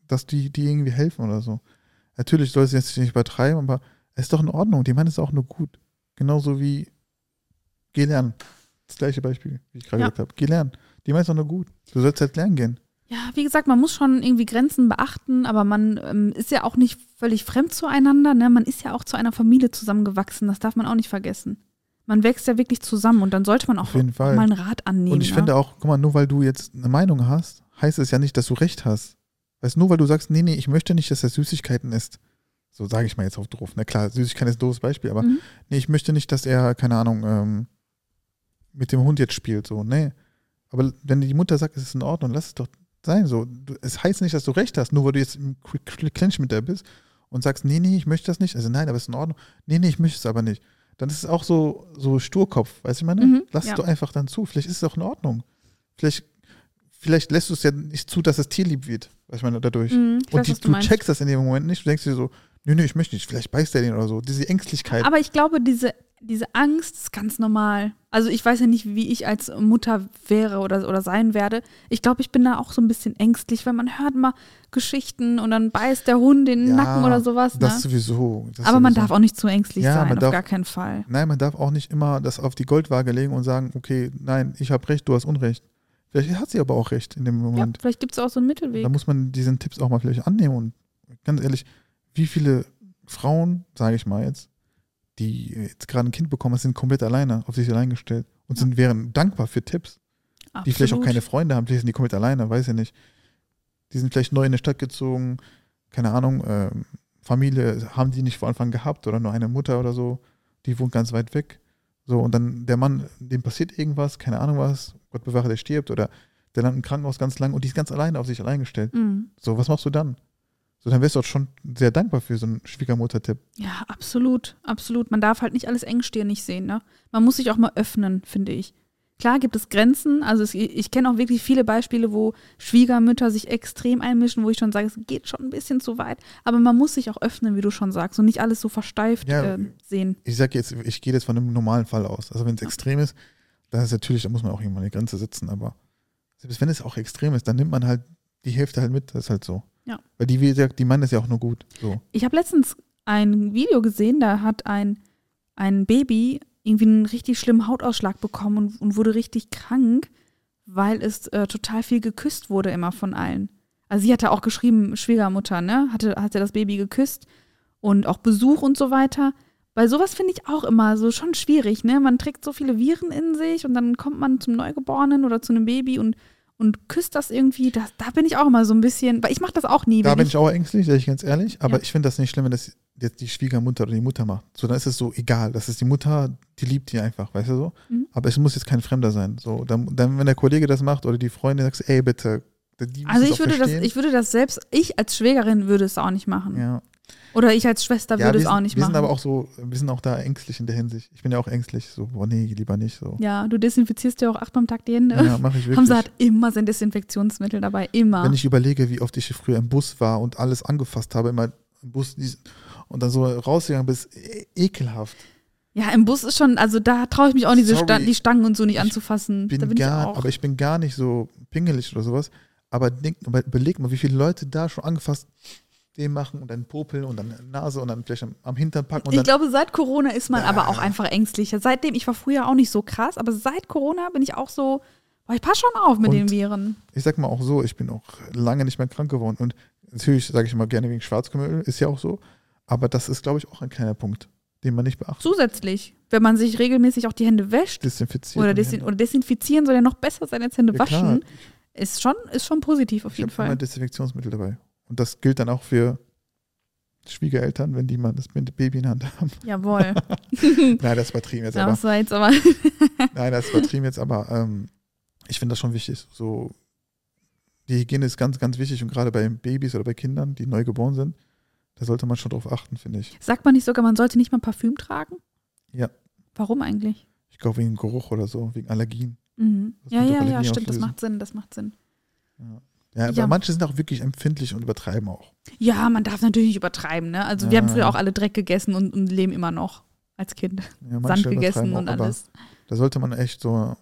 [0.07, 1.59] dass die, die irgendwie helfen oder so.
[2.17, 3.81] Natürlich soll sie jetzt nicht übertreiben, aber
[4.15, 4.83] es ist doch in Ordnung.
[4.83, 5.79] Die meinen es auch nur gut.
[6.15, 6.87] Genauso wie
[7.93, 8.33] geh lernen.
[8.87, 10.09] Das gleiche Beispiel, wie ich gerade Ja.
[10.09, 10.33] gesagt habe.
[10.35, 10.71] Geh lernen.
[11.07, 11.67] Die meinen es auch nur gut.
[11.93, 12.79] Du sollst halt lernen gehen.
[13.07, 16.75] Ja, wie gesagt, man muss schon irgendwie Grenzen beachten, aber man ähm, ist ja auch
[16.75, 18.33] nicht völlig fremd zueinander.
[18.33, 18.49] Ne?
[18.49, 21.63] Man ist ja auch zu einer Familie zusammengewachsen, das darf man auch nicht vergessen.
[22.05, 25.13] Man wächst ja wirklich zusammen und dann sollte man auch, mal einen Rat annehmen.
[25.13, 25.35] Und ich ne?
[25.35, 28.35] finde auch, guck mal, nur weil du jetzt eine Meinung hast, heißt es ja nicht,
[28.35, 29.15] dass du recht hast.
[29.61, 32.19] Weißt du, nur weil du sagst, nee, nee, ich möchte nicht, dass er Süßigkeiten isst.
[32.71, 33.71] So sage ich mal jetzt auf doof.
[33.75, 35.39] Na klar, Süßigkeiten ist ein doofes Beispiel, aber Mhm.
[35.69, 37.67] nee, ich möchte nicht, dass er, keine Ahnung, ähm,
[38.73, 39.65] mit dem Hund jetzt spielt.
[39.65, 40.11] So, nee.
[40.69, 42.67] Aber wenn die Mutter sagt, es ist in Ordnung, lass es doch
[43.05, 43.25] sein.
[43.27, 45.55] So, du, es heißt nicht, dass du recht hast, nur weil du jetzt im
[46.13, 46.85] Clinch mit der bist
[47.29, 48.55] und sagst, nee, nee, ich möchte das nicht.
[48.55, 49.37] Also nein, aber es ist in Ordnung.
[49.65, 50.61] Nee, nee, ich möchte es aber nicht.
[50.97, 53.25] Dann ist es auch so, so Sturkopf, weißt du, ich meine?
[53.25, 53.71] Mhm, Lass ja.
[53.71, 54.45] es doch einfach dann zu.
[54.45, 55.43] Vielleicht ist es auch in Ordnung.
[55.95, 56.25] Vielleicht,
[56.91, 59.43] vielleicht lässt du es ja nicht zu, dass das Tier lieb wird, weißt du, ich
[59.43, 59.91] meine, dadurch.
[59.91, 61.85] Mhm, und weiß, die, du du checkst das in dem Moment nicht.
[61.85, 62.31] Du denkst dir so,
[62.65, 63.27] nee, nee, ich möchte nicht.
[63.27, 64.21] Vielleicht beißt er den oder so.
[64.21, 65.05] Diese Ängstlichkeit.
[65.05, 67.93] Aber ich glaube, diese, diese Angst ist ganz normal.
[68.09, 71.61] Also ich weiß ja nicht, wie ich als Mutter wäre oder, oder sein werde.
[71.89, 74.33] Ich glaube, ich bin da auch so ein bisschen ängstlich, weil man hört mal
[74.71, 77.53] Geschichten und dann beißt der Hund den Ja, Nacken oder sowas.
[77.53, 77.59] Ne?
[77.59, 78.47] Das sowieso.
[78.55, 79.07] Das Aber man sowieso.
[79.07, 81.05] darf auch nicht zu ängstlich Ja, sein, auf darf- gar keinen Fall.
[81.07, 84.53] Nein, man darf auch nicht immer das auf die Goldwaage legen und sagen, okay, nein,
[84.57, 85.63] ich habe recht, du hast Unrecht.
[86.09, 87.77] Vielleicht hat sie aber auch recht in dem Ja, Moment.
[87.79, 88.81] vielleicht gibt es auch so einen Mittelweg.
[88.83, 90.55] Da muss man diesen Tipps auch mal vielleicht annehmen.
[90.55, 90.73] Und
[91.25, 91.65] ganz ehrlich,
[92.15, 92.65] wie viele
[93.05, 94.49] Frauen, sage ich mal jetzt,
[95.19, 98.61] die jetzt gerade ein Kind bekommen, sind komplett alleine, auf sich allein gestellt und Ja.
[98.65, 99.99] sind, wären dankbar für Tipps.
[100.65, 101.05] Die vielleicht auch Absolut.
[101.05, 102.95] keine Freunde haben, vielleicht sind die komplett alleine, weiß ich nicht.
[103.93, 105.37] Die sind vielleicht neu in eine Stadt gezogen,
[105.91, 106.85] keine Ahnung, ähm,
[107.21, 110.19] Familie haben die nicht vor Anfang gehabt oder nur eine Mutter oder so,
[110.65, 111.59] die wohnt ganz weit weg.
[112.05, 115.91] So, und dann der Mann, dem passiert irgendwas, keine Ahnung was, Gott bewahre, der stirbt
[115.91, 116.09] oder
[116.55, 118.93] der landet im Krankenhaus ganz lang und die ist ganz alleine auf sich allein gestellt.
[118.95, 119.31] Mhm.
[119.39, 120.15] So, was machst du dann?
[120.87, 123.37] So, dann wärst du auch schon sehr dankbar für so einen Schwiegermutter-Tipp.
[123.57, 125.11] Ja, absolut, absolut.
[125.11, 126.81] Man darf halt nicht alles engstirnig sehen, ne?
[127.11, 128.73] Man muss sich auch mal öffnen, finde ich.
[129.19, 133.49] Klar gibt es Grenzen, also es, ich kenne auch wirklich viele Beispiele, wo Schwiegermütter sich
[133.49, 136.77] extrem einmischen, wo ich schon sage, es geht schon ein bisschen zu weit, aber man
[136.77, 139.43] muss sich auch öffnen, wie du schon sagst, und nicht alles so versteift Ja.
[139.55, 140.15] äh, sehen.
[140.23, 142.31] Ich sage jetzt, ich gehe jetzt von einem normalen Fall aus.
[142.31, 143.13] Also wenn es extrem ist,
[143.71, 145.75] dann ist natürlich, da muss man auch irgendwann eine Grenze setzen, aber
[146.37, 148.03] selbst wenn es auch extrem ist, dann nimmt man halt
[148.45, 149.63] die Hälfte halt mit, das ist halt so.
[149.85, 149.99] Ja.
[150.17, 151.65] Weil die, wie gesagt, die meinen das ja auch nur gut.
[151.81, 152.01] So.
[152.11, 154.99] Ich habe letztens ein Video gesehen, da hat ein,
[155.55, 160.09] ein Baby irgendwie einen richtig schlimmen Hautausschlag bekommen und, und wurde richtig krank,
[160.65, 163.49] weil es äh, total viel geküsst wurde immer von allen.
[163.87, 165.87] Also sie hatte auch geschrieben, Schwiegermutter, ne?
[165.93, 167.25] Hatte, hatte das Baby geküsst
[167.79, 169.33] und auch Besuch und so weiter.
[169.73, 172.01] Bei sowas finde ich auch immer so schon schwierig, ne?
[172.01, 175.53] Man trägt so viele Viren in sich und dann kommt man zum Neugeborenen oder zu
[175.53, 176.17] einem Baby und,
[176.57, 177.71] und küsst das irgendwie.
[177.71, 180.01] Das, da bin ich auch immer so ein bisschen, weil ich mache das auch nie.
[180.01, 181.83] Da bin ich auch ängstlich, sage ich ganz ehrlich, aber Ja.
[181.83, 184.43] ich finde das nicht schlimm, wenn das jetzt die Schwiegermutter oder die Mutter macht.
[184.57, 185.51] So, dann ist es so egal.
[185.51, 187.73] Das ist die Mutter, die liebt die einfach, weißt du so?
[187.89, 188.07] Mhm.
[188.11, 189.37] Aber es muss jetzt kein Fremder sein.
[189.39, 192.41] So, dann, dann, wenn der Kollege das macht oder die Freundin, sagst ey, bitte.
[193.05, 193.83] Also ich würde das, verstehen.
[193.83, 196.57] ich würde das selbst, ich als Schwägerin würde es auch nicht machen.
[196.57, 196.81] ja.
[197.33, 198.93] Oder ich als Schwester Ja, würde wir es auch nicht wir machen.
[198.93, 201.11] sind aber auch so, wir sind auch da ängstlich in der Hinsicht.
[201.13, 203.17] Ich bin ja auch ängstlich, so, boah, nee, lieber nicht so.
[203.19, 205.15] ja, du desinfizierst ja auch achtmal am Tag die Hände.
[205.15, 205.77] Ja, mache ich wirklich.
[205.77, 208.23] Hamza hat immer sein Desinfektionsmittel dabei, immer.
[208.23, 211.51] Wenn ich überlege, wie oft ich früher im Bus war und alles angefasst habe, immer
[211.83, 212.15] im Bus
[212.87, 215.15] und dann so rausgegangen bist, e ekelhaft.
[215.73, 218.15] ja, im Bus ist schon, also da traue ich mich auch diese Sorry, Sta die
[218.15, 219.47] Stangen und so nicht ich anzufassen.
[219.47, 220.17] Bin da bin gar, ich auch.
[220.17, 222.31] aber ich bin gar nicht so pingelig oder sowas.
[222.69, 225.27] Aber denk, aber überleg mal, wie viele Leute da schon angefasst,
[225.97, 229.07] den machen und dann popeln und dann Nase und dann vielleicht am, am Hintern packen
[229.07, 230.49] und Ich glaube, seit Corona ist man Ja.
[230.49, 231.59] aber auch einfach ängstlicher.
[231.59, 234.81] Seitdem, ich war früher auch nicht so krass, aber seit Corona bin ich auch so,
[235.25, 236.75] boah, ich passe schon auf mit Und- den Viren.
[236.93, 239.37] ich sag mal auch so, ich bin auch lange nicht mehr krank geworden.
[239.39, 239.55] Und
[239.91, 242.19] natürlich sage ich immer gerne wegen Schwarzkümmelöl, ist ja auch so.
[242.67, 244.29] Aber das ist, glaube ich, auch ein kleiner Punkt,
[244.63, 245.23] den man nicht beachtet.
[245.23, 248.43] Zusätzlich, wenn man sich regelmäßig auch die Hände wäscht Desinfiziert.
[248.43, 251.01] oder, desin oder desinfizieren soll ja noch besser sein als Hände Ja, klar.
[251.03, 251.25] waschen,
[251.73, 253.57] ist schon, ist schon positiv auf Ich jeden habe immer Fall.
[253.57, 254.57] Desinfektionsmittel dabei.
[254.89, 255.99] Und das gilt dann auch für
[257.05, 259.31] Schwiegereltern, wenn die mal das Baby in der Hand haben.
[259.45, 259.93] Jawohl.
[260.41, 261.71] Nein, das übertrieben jetzt aber.
[261.71, 262.31] das war jetzt aber.
[263.15, 264.29] Nein, das übertrieben jetzt aber.
[264.29, 264.67] Ähm,
[265.27, 266.05] ich finde das schon wichtig.
[266.11, 266.51] So,
[267.67, 270.63] die Hygiene ist ganz, ganz wichtig und gerade bei Babys oder bei Kindern, die neu
[270.63, 271.15] geboren sind,
[271.75, 273.15] da sollte man schon drauf achten, finde ich.
[273.19, 275.15] Sagt man nicht sogar, man sollte nicht mal Parfüm tragen?
[275.73, 275.89] Ja.
[276.35, 277.07] Warum eigentlich?
[277.29, 279.17] Ich glaube wegen Geruch oder so, wegen Allergien.
[279.35, 279.75] Mhm.
[279.83, 280.81] Das Ja, ja, ja, stimmt, das auslösen.
[280.81, 281.73] macht Sinn, das macht Sinn.
[282.39, 282.61] Ja,
[282.95, 283.27] aber Ja.
[283.27, 285.33] manche sind auch wirklich empfindlich und übertreiben auch.
[285.59, 287.25] Ja, man darf natürlich nicht übertreiben, ne?
[287.25, 287.61] Also wir Ja.
[287.61, 289.83] haben früher auch alle Dreck gegessen und, und leben immer noch
[290.17, 290.61] als Kind.
[290.81, 292.25] Ja, Sand gegessen und auch, aber alles.
[292.67, 293.75] Da sollte man echt so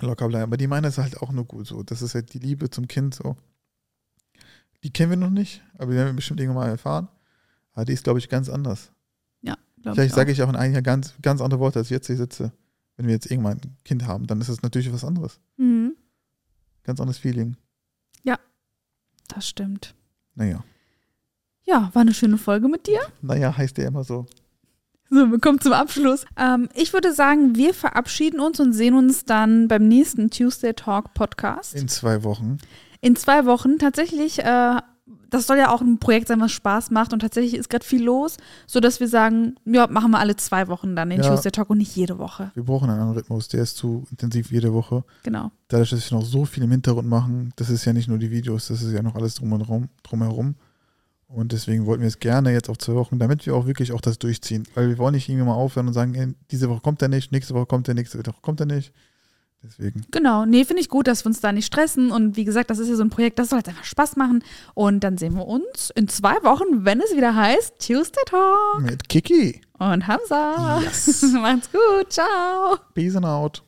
[0.00, 0.44] locker bleiben.
[0.44, 1.82] Aber die meinen es halt auch nur gut so.
[1.82, 3.36] Das ist halt die Liebe zum Kind so.
[4.82, 7.08] Die kennen wir noch nicht, aber die werden wir bestimmt irgendwann mal erfahren.
[7.72, 8.92] Aber die ist, glaube ich, ganz anders.
[9.42, 9.56] glaub
[9.96, 12.06] Vielleicht ich sage ich auch in einem Jahr ganz, ganz andere Worte, als ich jetzt
[12.06, 12.52] hier sitze.
[12.96, 15.40] Wenn wir jetzt irgendwann ein Kind haben, dann ist es natürlich was anderes.
[15.58, 15.83] Mhm,
[16.84, 17.56] Ganz anderes Feeling.
[19.34, 19.94] das stimmt.
[20.34, 20.64] Naja.
[21.64, 23.00] Ja, war eine schöne Folge mit dir.
[23.22, 24.26] Naja, heißt der immer so.
[25.10, 26.24] So, wir kommen zum Abschluss.
[26.36, 31.14] Ähm, ich würde sagen, wir verabschieden uns und sehen uns dann beim nächsten Tuesday Talk
[31.14, 31.74] Podcast.
[31.74, 32.58] In zwei Wochen.
[33.00, 33.78] In zwei Wochen.
[33.78, 34.80] Tatsächlich, äh,
[35.34, 38.02] das soll ja auch ein Projekt sein, was Spaß macht und tatsächlich ist gerade viel
[38.02, 41.28] los, sodass wir sagen, ja, machen wir alle zwei Wochen dann den Ja.
[41.28, 42.50] Tuesday Talk und nicht jede Woche.
[42.54, 43.48] Wir brauchen einen anderen Rhythmus.
[43.48, 45.04] Der ist zu intensiv jede Woche.
[45.24, 45.50] Genau.
[45.68, 48.30] dadurch, dass wir noch so viel im Hintergrund machen, das ist ja nicht nur die
[48.30, 50.54] Videos, das ist ja noch alles drum und rum, drumherum.
[51.26, 54.00] Und deswegen wollten wir es gerne jetzt auf zwei Wochen, damit wir auch wirklich auch
[54.00, 54.64] das durchziehen.
[54.74, 57.54] Weil wir wollen nicht irgendwie mal aufhören und sagen, diese Woche kommt er nicht, nächste
[57.54, 58.92] Woche kommt er, nächste Woche kommt er nicht.
[59.64, 60.04] Deswegen.
[60.10, 60.44] Genau.
[60.44, 62.10] Nee, finde ich gut, dass wir uns da nicht stressen.
[62.10, 64.44] Und wie gesagt, das ist ja so ein Projekt, das soll jetzt einfach Spaß machen.
[64.74, 68.82] Und dann sehen wir uns in zwei Wochen, wenn es wieder heißt Tuesday Talk.
[68.82, 69.62] Mit Kiki.
[69.78, 70.80] Und Hamza.
[70.82, 71.22] Yes.
[71.32, 72.12] Macht's gut.
[72.12, 72.78] Ciao.
[72.94, 73.62] Peace and out.